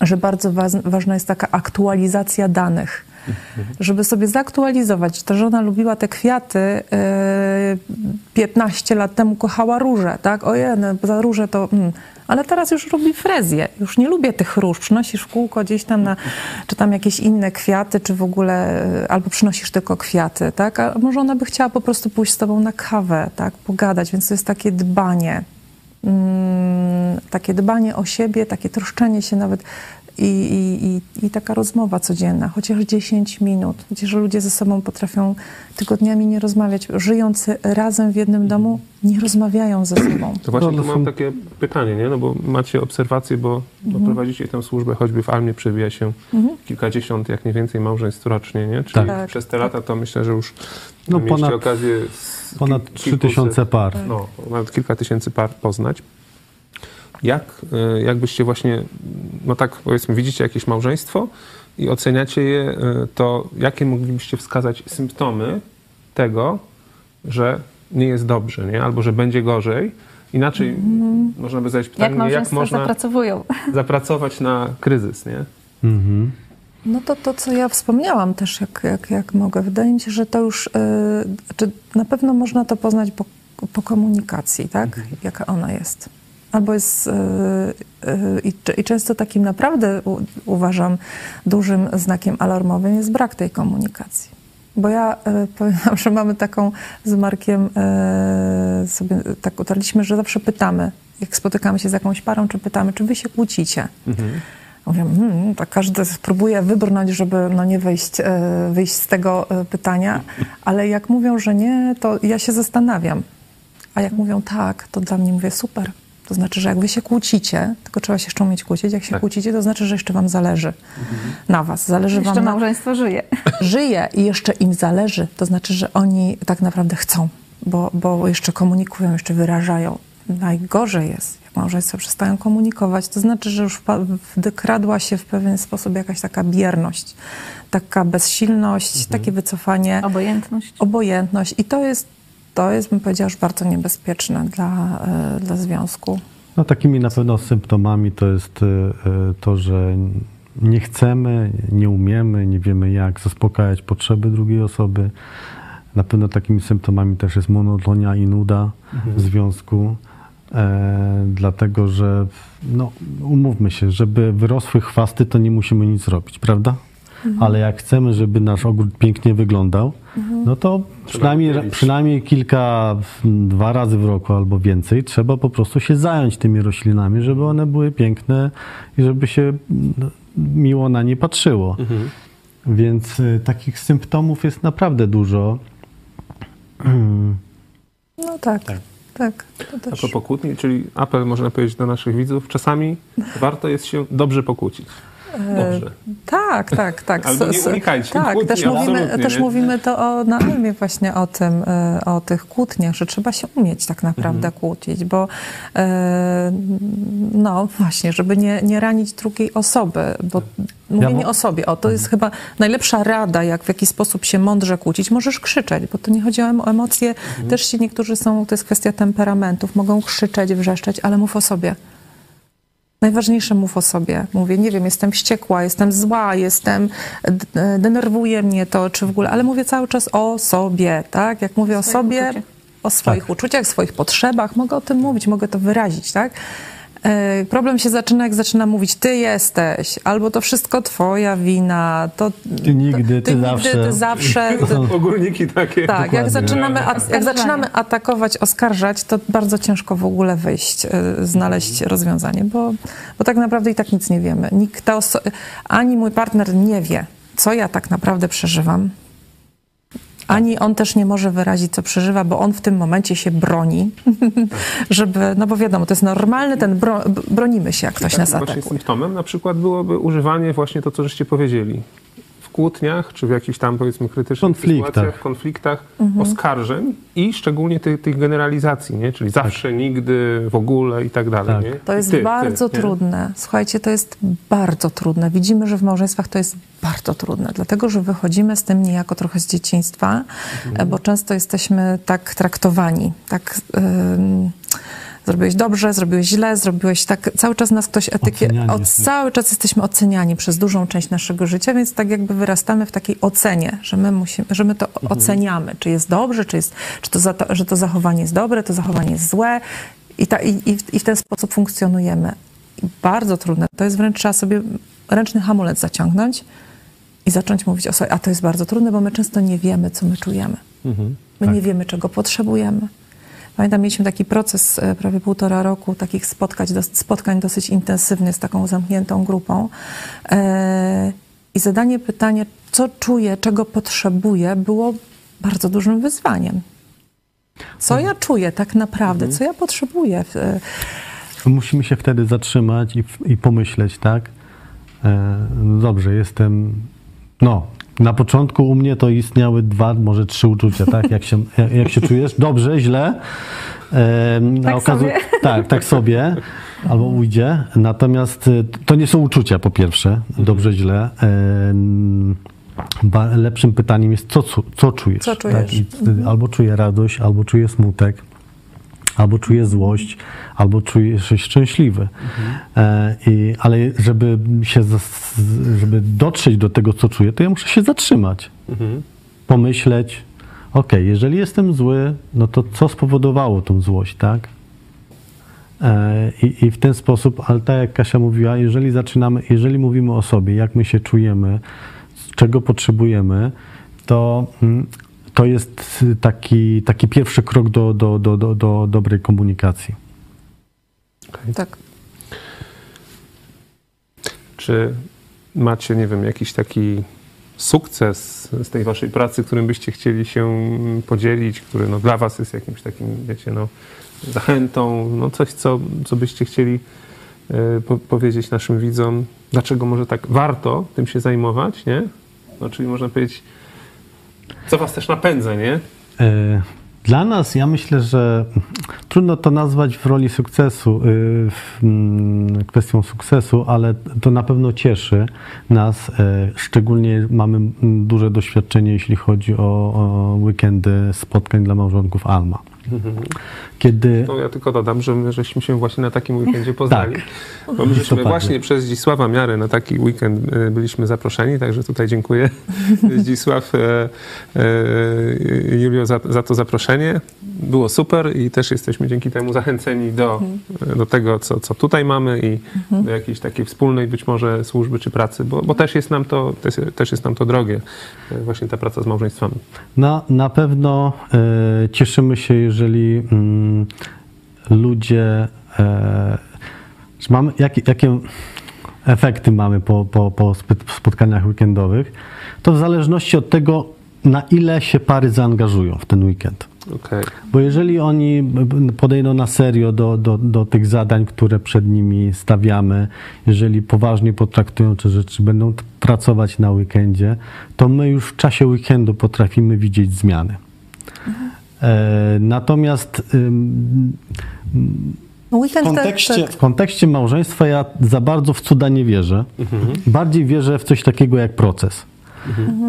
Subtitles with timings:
[0.00, 3.04] że bardzo wa- ważna jest taka aktualizacja danych.
[3.80, 5.22] Żeby sobie zaktualizować.
[5.22, 7.78] Ta żona lubiła te kwiaty, yy,
[8.34, 10.44] 15 lat temu kochała róże, tak?
[10.44, 11.68] Ojej, no, za róże to...
[11.72, 11.92] Mm.
[12.28, 13.68] Ale teraz już robi frezję.
[13.80, 14.78] Już nie lubię tych róż.
[14.78, 16.16] Przynosisz w kółko gdzieś tam na...
[16.66, 18.86] Czy tam jakieś inne kwiaty, czy w ogóle...
[19.00, 20.80] yy, Albo przynosisz tylko kwiaty, tak?
[20.80, 23.54] A może ona by chciała po prostu pójść z tobą na kawę, tak?
[23.54, 24.12] Pogadać.
[24.12, 25.44] Więc to jest takie dbanie
[26.04, 29.62] mm, takie dbanie o siebie, takie troszczenie się nawet
[30.18, 33.76] i, i, i, i taka rozmowa codzienna, chociaż 10 minut.
[34.02, 35.34] Że ludzie ze sobą potrafią
[35.76, 36.88] tygodniami nie rozmawiać.
[36.94, 40.34] Żyjący razem w jednym domu nie rozmawiają ze sobą.
[40.42, 42.08] To właśnie No, tu mam takie pytanie, nie?
[42.08, 46.12] No bo macie obserwacje, bo, bo prowadzicie tę służbę, choćby w Almie przewija się
[46.66, 48.84] kilkadziesiąt, jak nie więcej małżeństw rocznie, nie?
[48.84, 49.28] Czyli Tak.
[49.28, 50.54] przez te lata to myślę, że już
[51.08, 53.96] No, mieliście ponad- okazję z Ponad kil- 3000 par.
[54.08, 56.02] No, nawet kilka tysięcy par poznać.
[57.22, 57.44] Jak,
[57.98, 58.82] y, jakbyście właśnie,
[59.44, 61.28] no tak powiedzmy, widzicie jakieś małżeństwo
[61.78, 65.60] i oceniacie je, y, to jakie moglibyście wskazać symptomy
[66.14, 66.58] tego,
[67.24, 67.60] że
[67.92, 68.82] nie jest dobrze, nie?
[68.82, 69.92] albo że będzie gorzej?
[70.32, 70.76] Inaczej
[71.38, 73.44] można by zadać Jak pytanie, jak, małżeństwa można zapracowują.
[73.74, 75.44] zapracować na kryzys, nie?
[75.84, 76.32] Mhm.
[76.86, 79.62] No to to, co ja wspomniałam też, jak, jak, jak mogę.
[79.62, 83.24] Wydaje mi się, że to już, yy, czy na pewno można to poznać po,
[83.72, 85.00] po komunikacji, tak?
[85.22, 86.08] Jaka ona jest.
[86.56, 87.12] Albo jest, yy,
[88.12, 90.98] yy, i, i często takim naprawdę u, uważam
[91.46, 94.30] dużym znakiem alarmowym jest brak tej komunikacji.
[94.76, 96.72] Bo ja yy, powiem że mamy taką
[97.04, 97.70] z Markiem,
[98.86, 103.04] sobie tak utarliśmy, że zawsze pytamy, jak spotykamy się z jakąś parą, czy pytamy, czy
[103.04, 103.88] wy się kłócicie.
[104.86, 109.64] Mówię, hmm, tak każdy próbuje wybrnąć, żeby no nie wyjść, e, wyjść z tego e,
[109.64, 110.20] pytania,
[110.64, 113.22] ale jak mówią, że nie, to ja się zastanawiam.
[113.94, 115.92] A jak mówią tak, to dla mnie mówię super.
[116.26, 119.10] To znaczy, że jak wy się kłócicie, tylko trzeba się jeszcze umieć kłócić, jak się
[119.10, 119.20] Tak.
[119.20, 120.72] kłócicie, to znaczy, że jeszcze wam zależy
[121.48, 121.86] na was.
[121.86, 123.22] Zależy Jeszcze wam na, małżeństwo żyje.
[123.60, 127.28] żyje i jeszcze im zależy, to znaczy, że oni tak naprawdę chcą,
[127.66, 129.98] bo, bo jeszcze komunikują, jeszcze wyrażają.
[130.28, 133.82] Najgorzej jest, jak małżeństwa przestają komunikować, to znaczy, że już
[134.52, 137.14] wkradła się w pewien sposób jakaś taka bierność,
[137.70, 140.74] taka bezsilność, takie wycofanie, Obojętność.
[140.78, 142.06] obojętność i to jest,
[142.56, 144.98] to jest, bym powiedziała, już bardzo niebezpieczne dla,
[145.36, 146.18] e, dla związku.
[146.56, 149.96] No takimi na pewno symptomami to jest y, y, to, że
[150.62, 155.10] nie chcemy, nie umiemy, nie wiemy jak zaspokajać potrzeby drugiej osoby.
[155.96, 158.70] Na pewno takimi symptomami też jest monotonia i nuda
[159.16, 159.96] w związku.
[160.54, 162.26] E, dlatego, że
[162.72, 162.92] no,
[163.22, 166.74] umówmy się, żeby wyrosły chwasty, to nie musimy nic robić, prawda?
[167.40, 169.92] Ale jak chcemy, żeby nasz ogród pięknie wyglądał,
[170.44, 175.80] no to przynajmniej, przynajmniej kilka, m, dwa razy w roku albo więcej trzeba po prostu
[175.80, 178.50] się zająć tymi roślinami, żeby one były piękne
[178.98, 179.92] i żeby się m,
[180.36, 181.76] miło na nie patrzyło.
[182.66, 185.58] Więc y, takich symptomów jest naprawdę dużo.
[188.18, 188.64] No tak,
[189.14, 189.44] tak.
[189.58, 190.00] to A też.
[190.00, 192.96] propos kłótni, czyli apel można powiedzieć do naszych widzów, czasami
[193.40, 194.86] warto jest się dobrze pokłócić.
[195.38, 195.90] Dobrze.
[196.26, 197.26] Tak, tak, tak.
[197.26, 199.40] Albo nie unikajcie Tak, kłótni, też mówimy, też nie?
[199.40, 203.46] mówimy to o, na Almie właśnie o tym, e, o tych kłótniach, że trzeba się
[203.54, 204.52] umieć tak naprawdę Mhm.
[204.52, 205.28] kłócić, bo
[205.76, 206.52] e,
[207.32, 210.42] no właśnie, żeby nie, nie ranić drugiej osoby, bo
[210.90, 214.38] mówienie mo- o sobie, o to jest chyba najlepsza rada, jak w jaki sposób się
[214.38, 215.10] mądrze kłócić.
[215.10, 217.08] Możesz krzyczeć, bo to nie chodzi o em- o emocje.
[217.08, 217.48] Mhm.
[217.48, 221.74] Też ci niektórzy są, to jest kwestia temperamentów, mogą krzyczeć, wrzeszczeć, ale mów o sobie.
[223.00, 224.26] Najważniejsze mów o sobie.
[224.34, 226.88] Mówię, nie wiem, jestem wściekła, jestem zła, jestem,
[227.78, 231.42] denerwuje mnie to, czy w ogóle, ale mówię cały czas o sobie, tak?
[231.42, 232.42] Jak mówię o sobie, uczuciach.
[232.82, 236.32] o swoich uczuciach, swoich potrzebach, mogę o tym mówić, mogę to wyrazić, tak?
[237.06, 242.30] E, Problem się zaczyna, jak zaczyna mówić, ty jesteś, albo to wszystko twoja wina, to
[242.64, 243.70] Ty nigdy, ty nigdy, zawsze.
[243.86, 244.52] ty zawsze.
[244.68, 245.86] Ty, Ogólniki takie.
[245.86, 250.90] tak, jak zaczynamy, jak zaczynamy atakować, oskarżać, to bardzo ciężko w ogóle wyjść, y,
[251.26, 252.72] znaleźć rozwiązanie, bo,
[253.18, 254.48] bo tak naprawdę i tak nic nie wiemy.
[254.52, 255.30] Nikt ta oso-
[255.64, 258.90] ani mój partner nie wie, co ja tak naprawdę przeżywam,
[260.28, 263.90] ani on też nie może wyrazić, co przeżywa, bo on w tym momencie się broni,
[264.90, 268.44] żeby, no bo wiadomo, to jest normalny ten, bro, bronimy się, jak ktoś nas Właśnie
[268.44, 268.62] atakuje.
[268.62, 271.82] symptomem na przykład byłoby używanie właśnie to, co żeście powiedzieli.
[272.56, 274.86] W kłótniach, czy w jakichś tam powiedzmy krytycznych Konfliktach.
[274.94, 276.20] sytuacjach, konfliktach, Mhm.
[276.20, 279.12] oskarżeń i szczególnie tych, tych generalizacji, nie?
[279.12, 281.54] czyli zawsze, nigdy, w ogóle i tak dalej.
[281.54, 281.64] Tak.
[281.64, 281.72] Nie?
[281.80, 282.70] To jest Ty, ty, bardzo nie?
[282.70, 283.32] trudne.
[283.36, 284.16] Słuchajcie, to jest
[284.50, 285.30] bardzo trudne.
[285.30, 289.40] Widzimy, że w małżeństwach to jest bardzo trudne, dlatego że wychodzimy z tym niejako trochę
[289.40, 290.24] z dzieciństwa,
[290.66, 290.88] Mhm.
[290.88, 293.60] bo często jesteśmy tak traktowani, tak.
[293.76, 294.50] ym,
[295.26, 297.30] Zrobiłeś dobrze, zrobiłeś źle, zrobiłeś tak.
[297.36, 298.08] Cały czas nas ktoś.
[298.08, 302.86] Oceniani Od, cały czas jesteśmy oceniani przez dużą część naszego życia, więc tak jakby wyrastamy
[302.86, 305.12] w takiej ocenie, że my, musimy, że my to Mhm.
[305.12, 308.62] oceniamy, czy jest dobrze, czy, jest, czy to, za to, że to zachowanie jest dobre,
[308.62, 309.60] to zachowanie jest złe.
[310.18, 312.32] I, ta, i, i, w- I w ten sposób funkcjonujemy.
[312.82, 313.66] I bardzo trudne.
[313.76, 314.62] To jest wręcz trzeba sobie
[315.08, 316.44] ręczny hamulec zaciągnąć
[317.26, 318.12] i zacząć mówić o sobie.
[318.12, 320.56] A to jest bardzo trudne, bo my często nie wiemy, co my czujemy.
[320.84, 321.16] Mhm.
[321.40, 321.54] My Tak.
[321.54, 322.80] nie wiemy, czego potrzebujemy.
[323.56, 328.38] Pamiętam, mieliśmy taki proces e, prawie półtora roku, takich spotkań, dos- spotkań dosyć intensywnych z
[328.38, 329.68] taką zamkniętą grupą.
[330.30, 331.12] E,
[331.54, 334.94] I zadanie pytania, co czuję, czego potrzebuję, było
[335.40, 336.60] bardzo dużym wyzwaniem.
[337.78, 340.24] Co ja czuję tak naprawdę, co ja potrzebuję?
[340.36, 340.60] E,
[341.46, 344.30] Musimy się wtedy zatrzymać i, i pomyśleć, tak?
[345.80, 346.74] Dobrze, jestem.
[347.42, 347.66] No,
[348.00, 351.10] na początku u mnie to istniały dwa, może trzy uczucia, tak?
[351.10, 352.34] Jak się, jak, się czujesz?
[352.38, 353.14] Dobrze, źle.
[354.62, 355.14] Tak sobie.
[355.42, 356.36] Tak, tak sobie.
[356.88, 357.64] Albo ujdzie.
[357.76, 360.20] Natomiast e, to nie są uczucia, po pierwsze.
[360.38, 361.10] Dobrze, źle.
[363.36, 364.44] Lepszym pytaniem jest, co,
[364.76, 365.22] co czujesz?
[365.22, 365.56] Co czujesz?
[365.56, 365.74] Tak?
[365.74, 365.84] I
[366.26, 368.22] albo czuję radość, albo czuję smutek
[369.16, 370.16] albo czuję złość,
[370.56, 372.08] albo czuję się szczęśliwy.
[372.76, 374.82] E, i, ale żeby się,
[375.80, 379.02] żeby dotrzeć do tego, co czuję, to ja muszę się zatrzymać, Mhm.
[379.46, 380.22] pomyśleć,
[380.72, 384.48] ok, jeżeli jestem zły, no to co spowodowało tą złość, tak?
[385.80, 390.12] E, I, I w ten sposób, ale tak jak Kasia mówiła, jeżeli zaczynamy, jeżeli mówimy
[390.12, 391.60] o sobie, jak my się czujemy,
[392.34, 393.52] czego potrzebujemy,
[394.06, 394.86] to, mm,
[395.36, 399.94] to jest taki, taki pierwszy krok do, do, do, do, do dobrej komunikacji.
[401.54, 401.76] tak.
[404.56, 404.94] Czy
[405.54, 407.02] macie, nie wiem, jakiś taki
[407.56, 410.70] sukces z tej waszej pracy, którym byście chcieli się
[411.06, 413.68] podzielić, który no, dla was jest jakimś takim, wiecie, no,
[414.32, 416.80] zachętą, no coś, co, co byście chcieli
[417.50, 422.02] e, po, powiedzieć naszym widzom, dlaczego może tak warto tym się zajmować, nie?
[422.60, 423.42] No, czyli można powiedzieć,
[424.66, 425.78] co was też napędza, nie?
[426.20, 426.62] E,
[427.04, 428.44] Dla nas, ja myślę, że
[429.08, 431.48] trudno to nazwać w roli sukcesu, y,
[431.82, 435.26] mm, kwestią sukcesu, ale to na pewno cieszy
[435.70, 436.10] nas.
[436.20, 442.58] e, Szczególnie mamy duże doświadczenie, jeśli chodzi o weekendy spotkań dla małżonków Alma.
[443.78, 447.14] Kiedy To ja tylko dodam, że my żeśmy się właśnie na takim weekendzie poznali.
[447.14, 447.76] Tak.
[447.76, 452.06] Bo my żeśmy właśnie przez Zdzisława Miary na taki weekend y, byliśmy zaproszeni, także tutaj
[452.06, 452.50] dziękuję
[453.18, 454.08] Zdzisław, e,
[454.56, 457.20] e, Julio za, za to zaproszenie.
[457.42, 460.42] Było super i też jesteśmy dzięki temu zachęceni do,
[460.96, 462.58] do tego, co, co tutaj mamy i
[463.04, 466.52] do jakiejś takiej wspólnej być może służby czy pracy, bo, bo też jest nam to
[466.62, 467.80] też, też jest nam to drogie,
[468.32, 469.54] e, właśnie ta praca z małżeństwami.
[469.96, 473.86] Na, na pewno e, cieszymy się, jeżeli mm,
[474.70, 475.48] ludzie.
[475.78, 476.38] E,
[477.30, 478.18] mamy, jakie, jakie
[479.06, 480.54] efekty mamy po, po, po
[480.96, 482.12] spotkaniach weekendowych,
[482.62, 483.86] to w zależności od tego,
[484.24, 486.68] na ile się pary zaangażują w ten weekend.
[486.94, 487.24] Okej.
[487.52, 488.52] Bo jeżeli oni
[488.96, 493.08] podejdą na serio do, do, do tych zadań, które przed nimi stawiamy,
[493.46, 497.36] jeżeli poważnie potraktują te rzeczy, będą pracować na weekendzie,
[497.76, 500.54] to my już w czasie weekendu potrafimy widzieć zmiany.
[501.86, 503.22] E, natomiast
[505.52, 509.44] No w kontekście, te- w kontekście małżeństwa ja za bardzo w cuda nie wierzę.
[510.06, 512.02] Bardziej wierzę w coś takiego jak proces.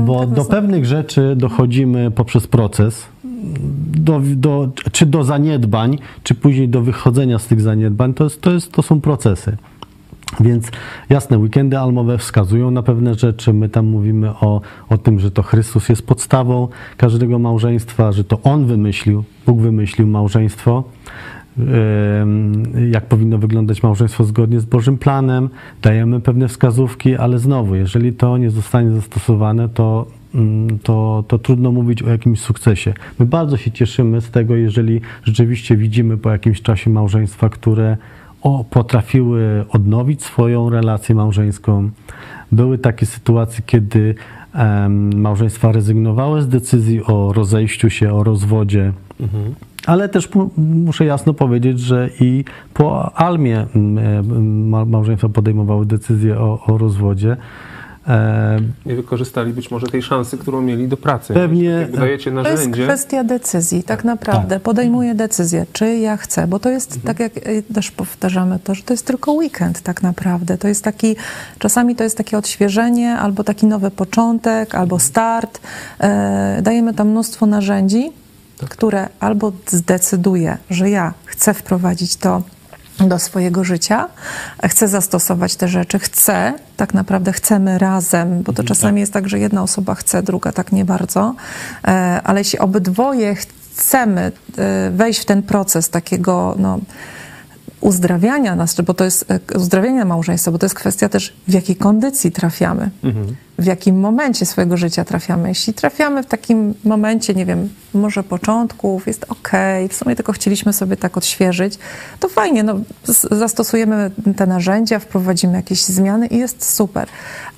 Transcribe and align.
Bo 0.05 0.25
do 0.27 0.45
pewnych 0.45 0.85
rzeczy 0.85 1.33
dochodzimy 1.35 2.11
poprzez 2.11 2.47
proces, 2.47 3.05
do, 3.97 4.21
do, 4.35 4.69
czy 4.91 5.05
do 5.05 5.23
zaniedbań, 5.23 5.97
czy 6.23 6.35
później 6.35 6.69
do 6.69 6.81
wychodzenia 6.81 7.39
z 7.39 7.47
tych 7.47 7.61
zaniedbań, 7.61 8.13
to, 8.13 8.23
jest, 8.23 8.41
to, 8.41 8.51
jest, 8.51 8.71
to 8.71 8.81
są 8.81 9.01
procesy. 9.01 9.57
Więc 10.39 10.71
jasne, 11.09 11.37
weekendy 11.37 11.77
almowe 11.77 12.17
wskazują 12.17 12.71
na 12.71 12.83
pewne 12.83 13.15
rzeczy. 13.15 13.53
My 13.53 13.69
tam 13.69 13.85
mówimy 13.85 14.29
o, 14.29 14.61
o 14.89 14.97
tym, 14.97 15.19
że 15.19 15.31
to 15.31 15.43
Chrystus 15.43 15.89
jest 15.89 16.07
podstawą 16.07 16.67
każdego 16.97 17.39
małżeństwa, 17.39 18.11
że 18.11 18.23
to 18.23 18.41
On 18.43 18.65
wymyślił, 18.65 19.23
Bóg 19.45 19.61
wymyślił 19.61 20.07
małżeństwo. 20.07 20.83
jak 22.91 23.05
powinno 23.05 23.37
wyglądać 23.37 23.83
małżeństwo 23.83 24.23
zgodnie 24.23 24.59
z 24.59 24.65
Bożym 24.65 24.97
planem, 24.97 25.49
dajemy 25.81 26.19
pewne 26.19 26.47
wskazówki, 26.47 27.15
ale 27.15 27.39
znowu, 27.39 27.75
jeżeli 27.75 28.13
to 28.13 28.37
nie 28.37 28.49
zostanie 28.49 28.91
zastosowane, 28.91 29.69
to, 29.69 30.05
mm, 30.35 30.79
to, 30.79 31.23
to 31.27 31.39
trudno 31.39 31.71
mówić 31.71 32.03
o 32.03 32.09
jakimś 32.09 32.39
sukcesie. 32.39 32.93
My 33.19 33.25
bardzo 33.25 33.57
się 33.57 33.71
cieszymy 33.71 34.21
z 34.21 34.31
tego, 34.31 34.55
jeżeli 34.55 35.01
rzeczywiście 35.23 35.77
widzimy 35.77 36.17
po 36.17 36.29
jakimś 36.31 36.61
czasie 36.61 36.89
małżeństwa, 36.89 37.49
które 37.49 37.97
o, 38.47 38.63
potrafiły 38.69 39.65
odnowić 39.69 40.23
swoją 40.23 40.69
relację 40.69 41.15
małżeńską. 41.15 41.89
Były 42.51 42.77
takie 42.77 43.05
sytuacje, 43.05 43.63
kiedy 43.65 44.15
em, 44.53 45.19
małżeństwa 45.21 45.71
rezygnowały 45.71 46.41
z 46.41 46.47
decyzji 46.47 47.03
o 47.03 47.33
rozejściu 47.33 47.89
się, 47.89 48.13
o 48.13 48.23
rozwodzie. 48.23 48.93
Ale 49.85 50.09
też 50.09 50.33
mu- 50.35 50.49
muszę 50.57 51.05
jasno 51.05 51.33
powiedzieć, 51.33 51.79
że 51.79 52.09
i 52.19 52.45
po 52.73 53.15
Almie 53.15 53.65
ma- 54.43 54.85
małżeństwa 54.85 55.29
podejmowały 55.29 55.85
decyzję 55.85 56.39
o, 56.39 56.59
o 56.67 56.77
rozwodzie. 56.77 57.37
E, 58.07 58.59
Nie 58.85 58.95
wykorzystali 58.95 59.53
być 59.53 59.71
może 59.71 59.87
tej 59.87 60.01
szansy, 60.01 60.37
którą 60.37 60.61
mieli 60.61 60.87
do 60.87 60.97
pracy. 60.97 61.33
Pewnie- 61.33 61.87
dajecie 61.97 62.31
To 62.31 62.37
jest 62.39 62.49
narzędzie. 62.51 62.83
kwestia 62.83 63.23
decyzji, 63.23 63.83
tak 63.83 64.03
naprawdę. 64.03 64.59
Podejmuję 64.59 65.15
decyzję, 65.15 65.65
czy 65.73 65.97
ja 65.97 66.17
chcę, 66.17 66.47
bo 66.47 66.59
to 66.59 66.69
jest, 66.69 66.99
tak 67.05 67.19
jak 67.19 67.37
y, 67.37 67.63
też 67.73 67.91
powtarzamy 67.91 68.59
to, 68.63 68.75
że 68.75 68.83
to 68.83 68.93
jest 68.93 69.05
tylko 69.05 69.31
weekend 69.31 69.81
tak 69.81 70.03
naprawdę. 70.03 70.57
To 70.57 70.67
jest 70.67 70.83
taki, 70.83 71.15
czasami 71.59 71.95
to 71.95 72.03
jest 72.03 72.17
takie 72.17 72.37
odświeżenie, 72.37 73.15
albo 73.17 73.43
taki 73.43 73.65
nowy 73.65 73.91
początek, 73.91 74.75
albo 74.75 74.99
start. 74.99 75.59
E, 75.99 76.59
dajemy 76.61 76.93
tam 76.93 77.09
mnóstwo 77.09 77.45
narzędzi, 77.45 78.11
które 78.69 79.09
albo 79.19 79.51
zdecyduję, 79.67 80.57
że 80.69 80.89
ja 80.89 81.13
chcę 81.25 81.53
wprowadzić 81.53 82.15
to 82.15 82.41
do 82.99 83.19
swojego 83.19 83.63
życia, 83.63 84.07
chcę 84.63 84.87
zastosować 84.87 85.55
te 85.55 85.67
rzeczy, 85.67 85.99
chcę, 85.99 86.53
tak 86.77 86.93
naprawdę 86.93 87.33
chcemy 87.33 87.77
razem, 87.77 88.43
bo 88.43 88.53
to 88.53 88.63
czasami 88.63 88.99
jest 88.99 89.13
tak, 89.13 89.29
że 89.29 89.39
jedna 89.39 89.63
osoba 89.63 89.95
chce, 89.95 90.23
druga 90.23 90.51
tak 90.51 90.71
nie 90.71 90.85
bardzo, 90.85 91.35
e, 91.83 91.87
ale 92.23 92.39
jeśli 92.39 92.59
obydwoje 92.59 93.35
chcemy 93.35 94.31
e, 94.57 94.91
wejść 94.91 95.19
w 95.19 95.25
ten 95.25 95.43
proces 95.43 95.89
takiego, 95.89 96.55
no, 96.59 96.79
uzdrawiania 97.81 98.55
nas, 98.55 98.81
bo 98.81 98.93
to 98.93 99.03
jest 99.03 99.25
e, 99.31 99.57
uzdrawiania 99.57 100.05
małżeństwa, 100.05 100.51
bo 100.51 100.57
to 100.57 100.65
jest 100.65 100.75
kwestia 100.75 101.09
też 101.09 101.33
w 101.47 101.53
jakiej 101.53 101.75
kondycji 101.75 102.31
trafiamy, 102.31 102.89
w 103.57 103.65
jakim 103.65 103.99
momencie 103.99 104.45
swojego 104.45 104.77
życia 104.77 105.05
trafiamy. 105.05 105.49
Jeśli 105.49 105.73
trafiamy 105.73 106.23
w 106.23 106.25
takim 106.25 106.73
momencie, 106.83 107.33
nie 107.33 107.45
wiem, 107.45 107.69
może 107.93 108.23
początków, 108.23 109.07
jest 109.07 109.25
okej, 109.29 109.87
w 109.87 109.93
sumie 109.93 110.15
tylko 110.15 110.31
chcieliśmy 110.31 110.73
sobie 110.73 110.97
tak 110.97 111.17
odświeżyć, 111.17 111.77
to 112.19 112.29
fajnie, 112.29 112.63
no, 112.63 112.79
zastosujemy 113.31 114.11
te 114.35 114.47
narzędzia, 114.47 114.99
wprowadzimy 114.99 115.53
jakieś 115.53 115.83
zmiany 115.83 116.27
i 116.27 116.37
jest 116.37 116.73
super. 116.73 117.07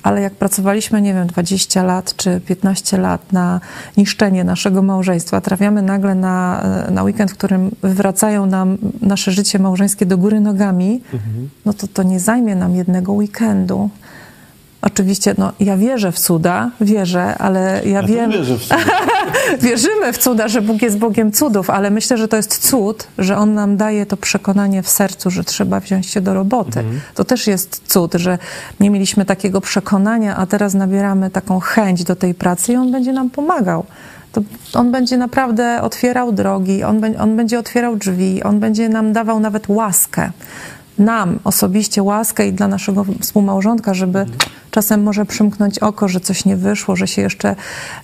Ale 0.02 0.20
jak 0.20 0.32
pracowaliśmy, 0.32 1.02
nie 1.02 1.14
wiem, 1.14 1.26
20 1.26 1.82
lat 1.82 2.16
czy 2.16 2.40
15 2.46 2.98
lat 2.98 3.32
na 3.32 3.60
niszczenie 3.96 4.44
naszego 4.44 4.82
małżeństwa, 4.82 5.40
trafiamy 5.40 5.82
nagle 5.82 6.14
na, 6.14 6.64
na 6.90 7.02
weekend, 7.02 7.30
w 7.30 7.34
którym 7.34 7.70
wywracają 7.82 8.46
nam 8.46 8.78
nasze 9.00 9.32
życie 9.32 9.58
małżeńskie 9.58 10.06
do 10.06 10.18
góry 10.18 10.40
nogami, 10.40 11.02
no 11.64 11.72
to 11.72 11.86
to 11.86 12.02
nie 12.02 12.20
zajmie 12.20 12.56
nam 12.56 12.76
jednego 12.76 13.12
weekendu. 13.12 13.90
Oczywiście, 14.82 15.34
no, 15.38 15.52
ja 15.60 15.76
wierzę 15.76 16.12
w 16.12 16.18
cuda, 16.18 16.70
wierzę, 16.80 17.38
ale 17.38 17.80
ja, 17.84 18.02
wiem, 18.02 18.30
wierzymy 19.62 20.12
w 20.12 20.18
cuda, 20.18 20.48
że 20.48 20.62
Bóg 20.62 20.82
jest 20.82 20.98
Bogiem 20.98 21.32
cudów, 21.32 21.70
ale 21.70 21.90
myślę, 21.90 22.16
że 22.18 22.28
to 22.28 22.36
jest 22.36 22.58
cud, 22.70 23.06
że 23.18 23.36
On 23.36 23.54
nam 23.54 23.76
daje 23.76 24.06
to 24.06 24.16
przekonanie 24.16 24.82
w 24.82 24.88
sercu, 24.88 25.30
że 25.30 25.44
trzeba 25.44 25.80
wziąć 25.80 26.06
się 26.06 26.20
do 26.20 26.34
roboty. 26.34 26.84
To 27.14 27.24
też 27.24 27.46
jest 27.46 27.82
cud, 27.86 28.14
że 28.14 28.38
nie 28.80 28.90
mieliśmy 28.90 29.24
takiego 29.24 29.60
przekonania, 29.60 30.36
a 30.36 30.46
teraz 30.46 30.74
nabieramy 30.74 31.30
taką 31.30 31.60
chęć 31.60 32.04
do 32.04 32.16
tej 32.16 32.34
pracy 32.34 32.72
i 32.72 32.76
On 32.76 32.92
będzie 32.92 33.12
nam 33.12 33.30
pomagał. 33.30 33.84
To 34.32 34.40
on 34.74 34.92
będzie 34.92 35.16
naprawdę 35.16 35.82
otwierał 35.82 36.32
drogi, 36.32 36.84
on, 36.84 37.00
be- 37.00 37.18
on 37.18 37.36
będzie 37.36 37.58
otwierał 37.58 37.96
drzwi, 37.96 38.42
on 38.42 38.60
będzie 38.60 38.88
nam 38.88 39.12
dawał 39.12 39.40
nawet 39.40 39.68
łaskę. 39.68 40.30
Nam 41.00 41.38
osobiście 41.44 42.02
łaskę 42.02 42.48
i 42.48 42.52
dla 42.52 42.68
naszego 42.68 43.04
współmałżonka, 43.20 43.94
żeby 43.94 44.26
czasem 44.70 45.02
może 45.02 45.26
przymknąć 45.26 45.78
oko, 45.78 46.08
że 46.08 46.20
coś 46.20 46.44
nie 46.44 46.56
wyszło, 46.56 46.96
że 46.96 47.06
się 47.06 47.22
jeszcze, 47.22 47.56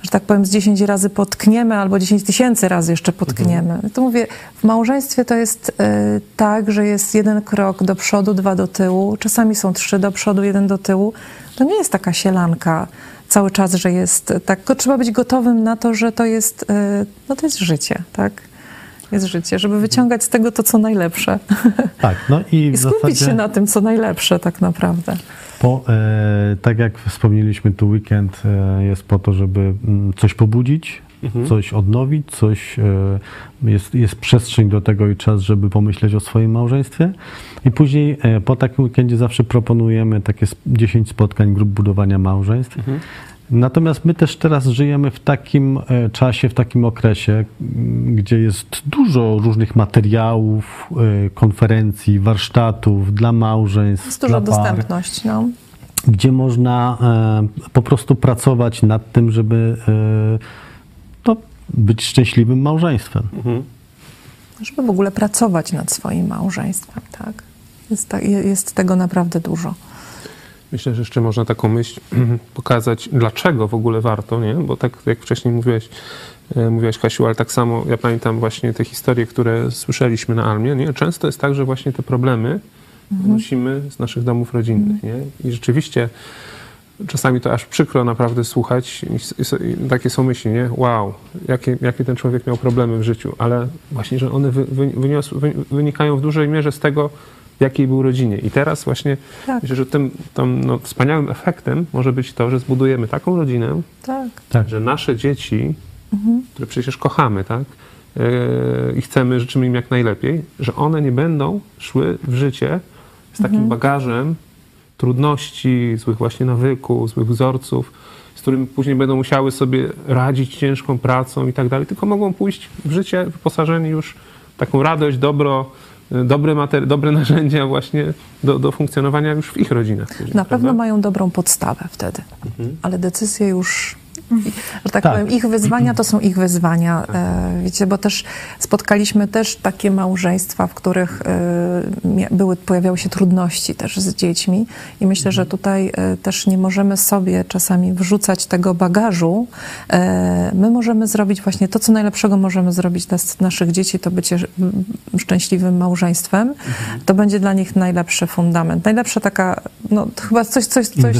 że 0.02 0.11
tak 0.11 0.22
powiem, 0.22 0.46
z 0.46 0.50
10 0.50 0.80
razy 0.80 1.11
potkniemy 1.11 1.74
albo 1.74 1.98
10 1.98 2.22
tysięcy 2.22 2.68
razy 2.68 2.92
jeszcze 2.92 3.12
potkniemy. 3.12 3.78
To 3.94 4.00
mówię, 4.02 4.26
w 4.56 4.64
małżeństwie 4.64 5.24
to 5.24 5.35
jest 5.35 5.68
y, 5.68 6.20
tak, 6.37 6.72
że 6.72 6.87
jest 6.87 7.14
jeden 7.14 7.42
krok 7.42 7.82
do 7.82 7.96
przodu, 7.96 8.35
dwa 8.35 8.54
do 8.54 8.66
tyłu, 8.66 9.16
czasami 9.16 9.54
są 9.54 9.72
trzy 9.72 9.98
do 9.98 10.12
przodu, 10.12 10.42
jeden 10.42 10.66
do 10.66 10.78
tyłu. 10.78 11.12
To 11.56 11.64
nie 11.64 11.76
jest 11.76 11.92
taka 11.92 12.12
sielanka 12.12 12.87
cały 13.28 13.50
czas, 13.50 13.74
że 13.74 13.92
jest 13.92 14.32
tak, 14.46 14.61
trzeba 14.76 14.98
być 14.98 15.11
gotowym 15.11 15.62
na 15.62 15.76
to, 15.76 15.94
że 15.94 16.12
to 16.12 16.24
jest, 16.24 16.62
y, 16.62 16.66
no 17.28 17.37
to 17.37 17.46
jest 17.46 17.59
życie, 17.59 18.02
tak? 18.12 18.32
Jest 19.12 19.27
życie, 19.27 19.59
żeby 19.59 19.81
wyciągać 19.81 20.25
z 20.25 20.29
tego 20.29 20.53
to, 20.53 20.62
co 20.62 20.79
najlepsze. 20.79 21.38
tak, 22.01 22.16
no 22.29 22.40
i, 22.53 22.57
I 22.57 22.77
skupić 22.77 23.01
zasadzie... 23.01 23.25
się 23.25 23.35
na 23.35 23.49
tym, 23.49 23.66
co 23.66 23.81
najlepsze 23.81 24.38
tak 24.38 24.61
naprawdę. 24.61 25.16
Po, 25.61 25.85
e, 25.88 26.57
tak 26.62 26.79
jak 26.79 26.99
wspomnieliśmy, 26.99 27.71
tu 27.71 27.88
weekend 27.88 28.42
e, 28.45 28.85
jest 28.85 29.03
po 29.03 29.19
to, 29.19 29.33
żeby 29.33 29.61
mm, 29.61 30.12
coś 30.16 30.35
pobudzić, 30.35 31.03
coś 31.49 31.73
odnowić, 31.73 32.31
coś, 32.31 32.79
e, 32.79 33.19
jest, 33.62 33.95
jest 33.95 34.16
przestrzeń 34.16 34.69
do 34.69 34.81
tego 34.81 35.09
i 35.09 35.16
czas, 35.16 35.40
żeby 35.40 35.71
pomyśleć 35.71 36.14
o 36.14 36.21
swoim 36.21 36.51
małżeństwie. 36.51 37.12
I 37.64 37.71
później 37.71 38.19
e, 38.23 38.40
po 38.40 38.57
takim 38.57 38.85
weekendzie 38.85 39.16
zawsze 39.16 39.45
proponujemy 39.45 40.21
takie 40.21 40.45
sp- 40.53 40.62
10 40.66 41.09
spotkań 41.09 41.55
grup 41.55 41.69
budowania 41.69 42.19
małżeństw. 42.19 42.79
Natomiast 43.50 44.04
my 44.04 44.14
też 44.14 44.37
teraz 44.37 44.66
żyjemy 44.66 45.11
w 45.11 45.20
takim 45.20 45.78
e, 45.78 46.11
czasie, 46.11 46.48
w 46.48 46.54
takim 46.54 46.85
okresie, 46.85 47.44
gdzie 48.06 48.38
jest 48.38 48.66
dużo 48.87 49.38
różnych 49.42 49.76
materiałów, 49.76 50.90
e, 51.26 51.30
konferencji, 51.30 52.20
warsztatów 52.20 53.14
dla 53.14 53.32
małżeństw. 53.32 54.06
Jest 54.06 54.20
par 54.20 54.42
dostępność, 54.42 55.24
no. 55.24 55.48
gdzie 56.09 56.32
można 56.32 56.98
e, 57.64 57.68
po 57.72 57.82
prostu 57.82 58.14
pracować 58.14 58.82
nad 58.82 59.12
tym, 59.12 59.30
żeby 59.30 59.76
e, 59.88 59.92
no, 61.26 61.37
być 61.74 62.04
szczęśliwym 62.04 62.62
małżeństwem. 62.62 63.28
Żeby 64.61 64.82
w 64.82 64.90
ogóle 64.90 65.11
pracować 65.11 65.72
nad 65.72 65.92
swoim 65.92 66.26
małżeństwem, 66.26 67.02
tak? 67.18 67.42
Jest, 67.90 68.09
ta, 68.09 68.20
jest 68.20 68.74
tego 68.74 68.96
naprawdę 68.96 69.40
dużo. 69.40 69.74
Myślę, 70.72 70.94
że 70.94 71.00
jeszcze 71.00 71.20
można 71.20 71.44
taką 71.44 71.68
myśl 71.68 72.00
pokazać, 72.55 73.09
dlaczego 73.12 73.68
w 73.68 73.74
ogóle 73.74 74.00
warto, 74.00 74.40
nie? 74.40 74.55
Bo 74.55 74.76
tak 74.76 74.92
jak 75.07 75.20
wcześniej 75.20 75.55
mówiłeś, 75.55 75.88
e, 76.57 76.70
mówiłaś 76.70 76.98
Kasiu, 76.98 77.26
ale 77.26 77.35
tak 77.35 77.52
samo 77.52 77.85
ja 77.88 77.98
pamiętam 77.98 78.40
właśnie 78.40 78.72
te 78.72 78.85
historie, 78.85 79.26
które 79.26 79.70
słyszeliśmy 79.70 80.35
na 80.35 80.44
Almie, 80.44 80.74
nie? 80.74 80.92
Często 80.92 81.29
jest 81.29 81.40
tak, 81.40 81.55
że 81.55 81.64
właśnie 81.64 81.92
te 81.92 82.02
problemy 82.02 82.61
wnosimy 83.11 83.83
z 83.90 83.98
naszych 83.98 84.24
domów 84.24 84.55
rodzinnych, 84.55 85.02
nie? 85.02 85.14
I 85.44 85.52
rzeczywiście 85.52 86.09
czasami 87.07 87.40
to 87.40 87.52
aż 87.52 87.64
przykro 87.64 88.05
naprawdę 88.05 88.44
słuchać 88.44 89.05
i, 89.05 89.88
takie 89.88 90.11
są 90.11 90.24
myśli, 90.24 90.50
nie? 90.50 90.70
Wow, 90.76 91.14
jakie, 91.48 91.76
jakie 91.81 92.05
ten 92.05 92.16
człowiek 92.16 92.46
miał 92.46 92.57
problemy 92.57 92.98
w 92.98 93.02
życiu, 93.02 93.35
ale 93.38 93.68
właśnie, 93.92 94.18
że 94.18 94.33
one 94.33 94.50
wy, 94.50 94.64
wy, 94.64 94.87
wyniosły, 94.87 95.40
wy, 95.40 95.55
wynikają 95.70 96.16
w 96.16 96.20
dużej 96.20 96.48
mierze 96.48 96.72
z 96.72 96.79
tego, 96.79 97.11
w 97.59 97.61
jakiej 97.61 97.87
był 97.87 98.03
rodzinie. 98.03 98.38
I 98.38 98.51
teraz 98.51 98.85
właśnie 98.85 99.16
Tak. 99.47 99.62
myślę, 99.62 99.77
że 99.77 99.87
tym, 99.87 100.11
tym 100.35 100.64
no, 100.64 100.79
wspaniałym 100.79 101.31
efektem 101.31 101.87
może 101.92 102.12
być 102.12 102.33
to, 102.33 102.51
że 102.51 102.59
zbudujemy 102.59 103.09
taką 103.09 103.37
rodzinę, 103.37 103.83
Tak. 104.03 104.29
Tak. 104.49 104.69
że 104.69 104.81
nasze 104.81 105.16
dzieci, 105.16 105.75
które 106.55 106.66
przecież 106.66 106.97
kochamy, 106.97 107.45
tak? 107.45 107.64
Yy, 108.16 108.95
I 108.97 109.03
chcemy, 109.03 109.40
życzymy 109.40 109.66
im 109.66 109.75
jak 109.75 109.90
najlepiej, 109.90 110.42
że 110.61 110.75
one 110.75 111.03
nie 111.03 111.12
będą 111.12 111.61
szły 111.79 112.19
w 112.29 112.35
życie 112.35 112.81
z 113.33 113.42
takim 113.42 113.69
bagażem 113.69 114.35
trudności, 114.97 115.97
złych 115.97 116.16
właśnie 116.16 116.47
nawyków, 116.47 117.11
złych 117.11 117.29
wzorców, 117.29 117.92
z 118.35 118.40
którymi 118.42 118.66
później 118.66 118.97
będą 118.97 119.16
musiały 119.16 119.53
sobie 119.53 119.88
radzić 120.09 120.57
ciężką 120.57 120.99
pracą 120.99 121.47
i 121.47 121.53
tak 121.53 121.68
dalej, 121.68 121.87
tylko 121.87 122.07
mogą 122.07 122.35
pójść 122.35 122.68
w 122.85 122.93
życie 122.93 123.24
wyposażeni 123.24 123.89
już 123.89 124.14
w 124.57 124.59
taką 124.59 124.83
radość, 124.83 125.18
dobro, 125.18 125.70
dobre, 126.11 126.54
materi- 126.54 126.86
dobre 126.86 127.11
narzędzia 127.12 127.66
właśnie 127.66 128.12
do, 128.44 128.59
do 128.59 128.72
funkcjonowania 128.72 129.32
już 129.32 129.46
w 129.52 129.57
ich 129.57 129.70
rodzinach. 129.70 130.09
później, 130.09 130.34
Na 130.34 130.44
pewno 130.44 130.59
prawda? 130.59 130.72
mają 130.72 131.00
dobrą 131.00 131.30
podstawę 131.30 131.84
wtedy, 131.90 132.22
ale 132.82 132.98
decyzje 132.98 133.48
już 133.48 133.96
że 134.85 134.91
tak, 134.93 135.03
Tak. 135.03 135.12
powiem, 135.12 135.31
ich 135.31 135.47
wyzwania 135.47 135.95
to 135.95 136.05
są 136.05 136.20
ich 136.20 136.37
wyzwania, 136.37 137.05
e, 137.14 137.62
wiecie, 137.64 137.87
bo 137.87 137.99
też 137.99 138.24
spotkaliśmy 138.59 139.29
też 139.29 139.57
takie 139.57 139.91
małżeństwa, 139.91 140.66
w 140.66 140.74
których 140.74 141.22
e, 141.22 142.27
były, 142.31 142.57
pojawiały 142.57 142.99
się 142.99 143.09
trudności 143.09 143.74
też 143.74 143.97
z 143.97 144.14
dziećmi 144.14 144.66
i 145.01 145.07
myślę, 145.07 145.33
że 145.33 145.47
tutaj 145.47 145.93
e, 145.95 146.16
też 146.16 146.47
nie 146.47 146.59
możemy 146.59 146.97
sobie 146.97 147.45
czasami 147.45 147.93
wrzucać 147.93 148.47
tego 148.47 148.74
bagażu. 148.74 149.47
My 150.53 150.70
możemy 150.70 151.07
zrobić 151.07 151.43
właśnie 151.43 151.68
to, 151.68 151.79
co 151.79 151.93
najlepszego 151.93 152.37
możemy 152.37 152.72
zrobić 152.72 153.07
dla 153.07 153.18
naszych 153.41 153.72
dzieci, 153.72 153.99
to 153.99 154.11
bycie 154.11 154.39
szczęśliwym 155.18 155.77
małżeństwem. 155.77 156.55
To 157.07 157.14
będzie 157.14 157.41
dla 157.41 157.53
nich 157.53 157.77
najlepszy 157.77 158.27
fundament. 158.27 158.85
Najlepsza 158.85 159.20
taka, 159.20 159.61
no 159.91 160.07
chyba 160.29 160.45
coś, 160.45 160.66
coś, 160.66 160.89
coś, 160.89 161.16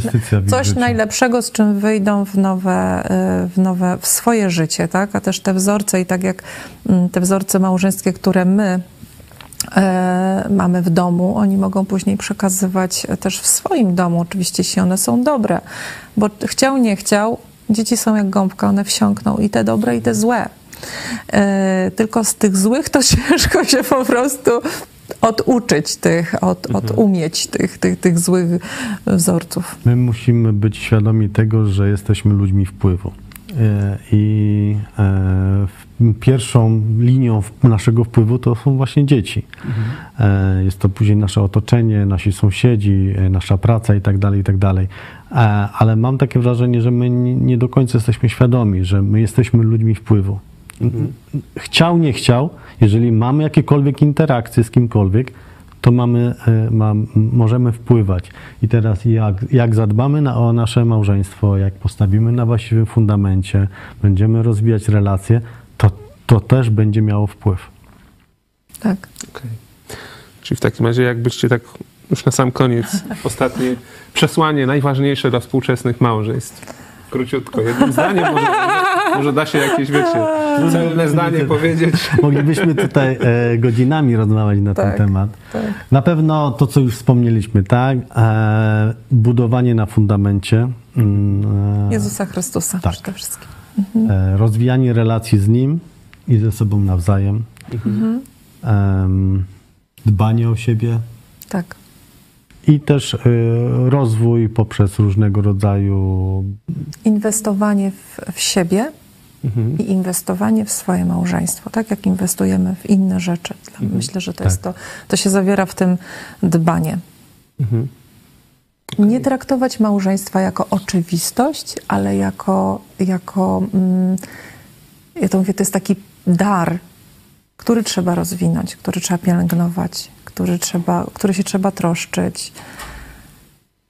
coś 0.51 0.67
życie. 0.67 0.81
najlepszego, 0.81 1.43
z 1.43 1.53
czym 1.53 1.79
wyjdą 1.81 2.25
w 2.25 2.35
nowe, 2.35 2.96
y, 3.01 3.49
w 3.49 3.59
nowe, 3.59 3.99
w 4.01 4.07
swoje 4.07 4.51
życie, 4.51 4.89
tak? 4.89 5.17
A 5.17 5.21
też 5.21 5.41
te 5.41 5.55
wzorce 5.55 6.01
i 6.01 6.07
tak 6.07 6.23
jak 6.23 6.43
mm, 6.89 7.09
te 7.09 7.21
wzorce 7.21 7.59
małżeńskie, 7.59 8.13
które 8.13 8.45
my 8.45 8.81
e, 9.77 10.47
mamy 10.51 10.83
w 10.83 10.91
domu, 10.91 11.37
oni 11.37 11.57
mogą 11.57 11.85
później 11.85 12.17
przekazywać 12.17 13.07
też 13.21 13.41
w 13.41 13.47
swoim 13.47 13.95
domu, 13.95 14.21
oczywiście, 14.21 14.61
jeśli 14.61 14.83
one 14.83 14.99
są 14.99 15.23
dobre. 15.23 15.61
Bo 16.17 16.31
chciał, 16.47 16.77
nie 16.77 16.97
chciał, 16.97 17.39
dzieci 17.71 17.97
są 17.97 18.15
jak 18.15 18.31
gąbka, 18.31 18.69
one 18.69 18.85
wsiąkną 18.85 19.37
i 19.37 19.51
te 19.51 19.65
dobre, 19.65 19.97
i 19.97 20.03
te 20.03 20.15
złe. 20.15 20.49
E, 21.33 21.91
tylko 21.97 22.25
z 22.25 22.35
tych 22.35 22.57
złych 22.57 22.89
to 22.89 23.03
ciężko 23.29 23.65
się 23.65 23.83
po 23.83 24.05
prostu 24.05 24.51
oduczyć 25.29 25.97
tych, 25.97 26.45
od, 26.45 26.66
odumieć 26.74 27.47
tych, 27.47 27.79
tych, 27.79 28.01
tych 28.01 28.18
złych 28.18 28.51
wzorców. 29.07 29.77
My 29.85 29.97
musimy 29.97 30.53
być 30.53 30.77
świadomi 30.77 31.29
tego, 31.29 31.66
że 31.66 31.89
jesteśmy 31.89 32.35
ludźmi 32.35 32.66
wpływu. 32.66 33.12
E, 33.61 33.99
I 34.12 34.77
e, 34.99 35.66
pierwszą 36.20 36.83
linią 36.99 37.43
naszego 37.62 38.05
wpływu 38.05 38.39
to 38.39 38.55
są 38.55 38.77
właśnie 38.77 39.07
dzieci. 39.07 39.47
E, 40.18 40.64
Jest 40.64 40.79
to 40.79 40.89
później 40.89 41.16
nasze 41.16 41.43
otoczenie, 41.43 42.07
nasi 42.07 42.33
sąsiedzi, 42.33 43.14
nasza 43.31 43.59
praca 43.59 43.95
i 43.95 44.01
tak 44.01 44.18
dalej, 44.18 44.41
i 44.41 44.45
tak 44.45 44.59
dalej. 44.59 44.89
Ale 45.79 45.97
mam 45.97 46.18
takie 46.18 46.41
wrażenie, 46.41 46.81
że 46.83 46.91
my 46.91 47.11
nie 47.11 47.59
do 47.59 47.68
końca 47.68 47.99
jesteśmy 47.99 48.29
świadomi, 48.29 48.85
że 48.85 49.03
my 49.03 49.20
jesteśmy 49.20 49.64
ludźmi 49.64 49.95
wpływu. 49.95 50.39
Chciał, 51.59 51.99
nie 51.99 52.12
chciał, 52.12 52.51
jeżeli 52.81 53.12
mamy 53.12 53.43
jakiekolwiek 53.43 54.03
interakcje 54.03 54.64
z 54.64 54.70
kimkolwiek, 54.70 55.33
to 55.81 55.93
mamy, 55.93 56.35
e, 56.47 56.70
mam, 56.70 57.07
możemy 57.14 57.72
wpływać. 57.72 58.31
I 58.62 58.68
teraz 58.68 59.05
jak, 59.05 59.35
jak 59.53 59.74
zadbamy 59.74 60.22
na, 60.22 60.37
o 60.37 60.53
nasze 60.53 60.85
małżeństwo, 60.85 61.57
jak 61.57 61.74
postawimy 61.74 62.33
na 62.33 62.47
właściwym 62.47 62.87
fundamencie, 62.87 63.68
będziemy 64.03 64.43
rozwijać 64.43 64.89
relacje, 64.89 65.41
to, 65.77 65.91
to 66.27 66.41
też 66.41 66.70
będzie 66.70 67.03
miało 67.03 67.27
wpływ. 67.27 67.70
Tak. 68.81 69.09
Okej. 69.29 69.51
Czyli 70.43 70.57
w 70.57 70.61
takim 70.61 70.87
razie, 70.87 71.03
jakbyście 71.03 71.49
tak 71.49 71.62
już 72.11 72.24
na 72.24 72.33
sam 72.33 72.53
koniec, 72.53 72.87
ostatnie 73.24 73.77
przesłanie 74.14 74.66
najważniejsze 74.66 75.31
dla 75.31 75.41
współczesnych 75.41 76.01
małżeństw. 76.01 76.87
Króciutko, 77.11 77.61
jednym 77.61 77.93
zdaniem, 77.93 78.35
może, 78.35 78.47
może, 79.15 79.33
da 79.33 79.47
się 79.47 79.59
jakieś, 79.59 79.91
wiecie, 79.91 80.27
celne 80.73 81.09
zdanie 81.09 81.39
powiedzieć. 81.45 81.95
Moglibyśmy 82.23 82.75
tutaj 82.75 83.19
e, 83.21 83.59
godzinami 83.59 84.17
rozmawiać 84.17 84.61
na 84.61 84.75
Tak, 84.75 84.97
ten 84.97 85.07
temat. 85.07 85.31
tak. 85.53 85.63
Na 85.93 86.03
pewno 86.03 86.51
to, 86.51 86.67
co 86.67 86.81
już 86.81 86.95
wspomnieliśmy, 86.95 87.63
tak? 87.63 87.99
E, 88.17 88.95
budowanie 89.11 89.75
na 89.75 89.87
fundamencie. 89.87 90.69
mm, 90.97 91.89
e, 91.91 91.93
Jezusa 91.93 92.27
Chrystusa 92.27 92.79
Tak. 92.83 92.93
przede 92.93 93.13
wszystkim. 93.13 93.49
e, 94.11 94.37
rozwijanie 94.37 94.93
relacji 94.93 95.39
z 95.39 95.49
Nim 95.49 95.79
i 96.29 96.39
ze 96.39 96.53
sobą 96.53 96.81
nawzajem, 96.81 97.43
em, 98.65 99.45
dbanie 100.07 100.51
o 100.51 100.57
siebie 100.57 100.99
Tak. 101.49 101.75
I 102.67 102.81
też 102.81 103.14
e, 103.14 103.19
rozwój 103.91 104.49
poprzez 104.49 104.99
różnego 104.99 105.43
rodzaju 105.43 106.45
Inwestowanie 107.05 107.91
w, 107.91 108.21
w 108.33 108.41
siebie 108.41 108.93
i 109.79 109.91
inwestowanie 109.91 110.64
w 110.64 110.73
swoje 110.73 111.05
małżeństwo, 111.05 111.71
tak 111.71 111.91
jak 111.91 112.07
inwestujemy 112.07 112.75
w 112.75 112.91
inne 112.91 113.21
rzeczy. 113.21 113.55
Dla- 113.79 113.89
Myślę, 113.89 114.21
że 114.21 114.35
to 114.35 114.45
jest 114.45 114.62
to, 114.62 114.75
to 115.09 115.17
się 115.17 115.31
zawiera 115.31 115.67
w 115.67 115.75
tym 115.75 115.97
dbanie. 116.43 116.99
Nie 118.99 119.21
traktować 119.21 119.81
małżeństwa 119.81 120.41
jako 120.41 120.67
oczywistość, 120.71 121.75
ale 121.89 122.17
jako, 122.17 122.81
jako 122.99 123.62
mm, 123.75 124.17
ja 125.21 125.29
to 125.29 125.39
mówię, 125.39 125.55
to 125.55 125.62
jest 125.62 125.73
taki 125.73 125.97
dar, 126.27 126.79
który 127.57 127.83
trzeba 127.83 128.14
rozwinąć, 128.14 128.77
który 128.77 129.01
trzeba 129.01 129.19
pielęgnować, 129.19 130.11
który, 130.37 130.59
trzeba, 130.59 131.07
który 131.14 131.34
się 131.34 131.45
trzeba 131.45 131.70
troszczyć, 131.70 132.53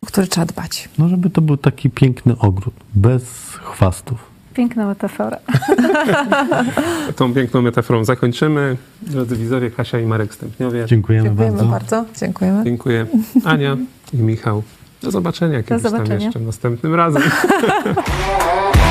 o 0.02 0.06
który 0.06 0.26
trzeba 0.26 0.46
dbać. 0.46 0.88
no 0.98 1.08
żeby 1.08 1.30
to 1.30 1.40
był 1.40 1.56
taki 1.56 1.90
piękny 1.90 2.38
ogród, 2.38 2.74
bez 2.94 3.22
chwastów. 3.62 4.18
Piękna 4.54 4.86
metafora. 4.86 5.38
Tą 7.16 7.34
piękną 7.34 7.62
metaforą 7.62 8.04
zakończymy. 8.04 8.76
Drodzy 9.02 9.36
widzowie, 9.36 9.70
Kasia 9.70 9.98
i 9.98 10.06
Marek 10.06 10.34
Stępniowie. 10.34 10.86
Dziękujemy, 10.86 11.28
Dziękujemy 11.28 11.56
bardzo. 11.56 11.70
bardzo. 11.70 12.04
Dziękujemy. 12.20 12.64
Dziękuję. 12.64 13.06
Ania 13.44 13.76
i 14.12 14.16
Michał. 14.16 14.62
Do 15.02 15.10
zobaczenia 15.10 15.62
kiedyś 15.62 15.82
zobaczenia. 15.82 16.08
tam 16.08 16.20
jeszcze 16.20 16.40
następnym 16.40 16.94
razem. 16.94 17.22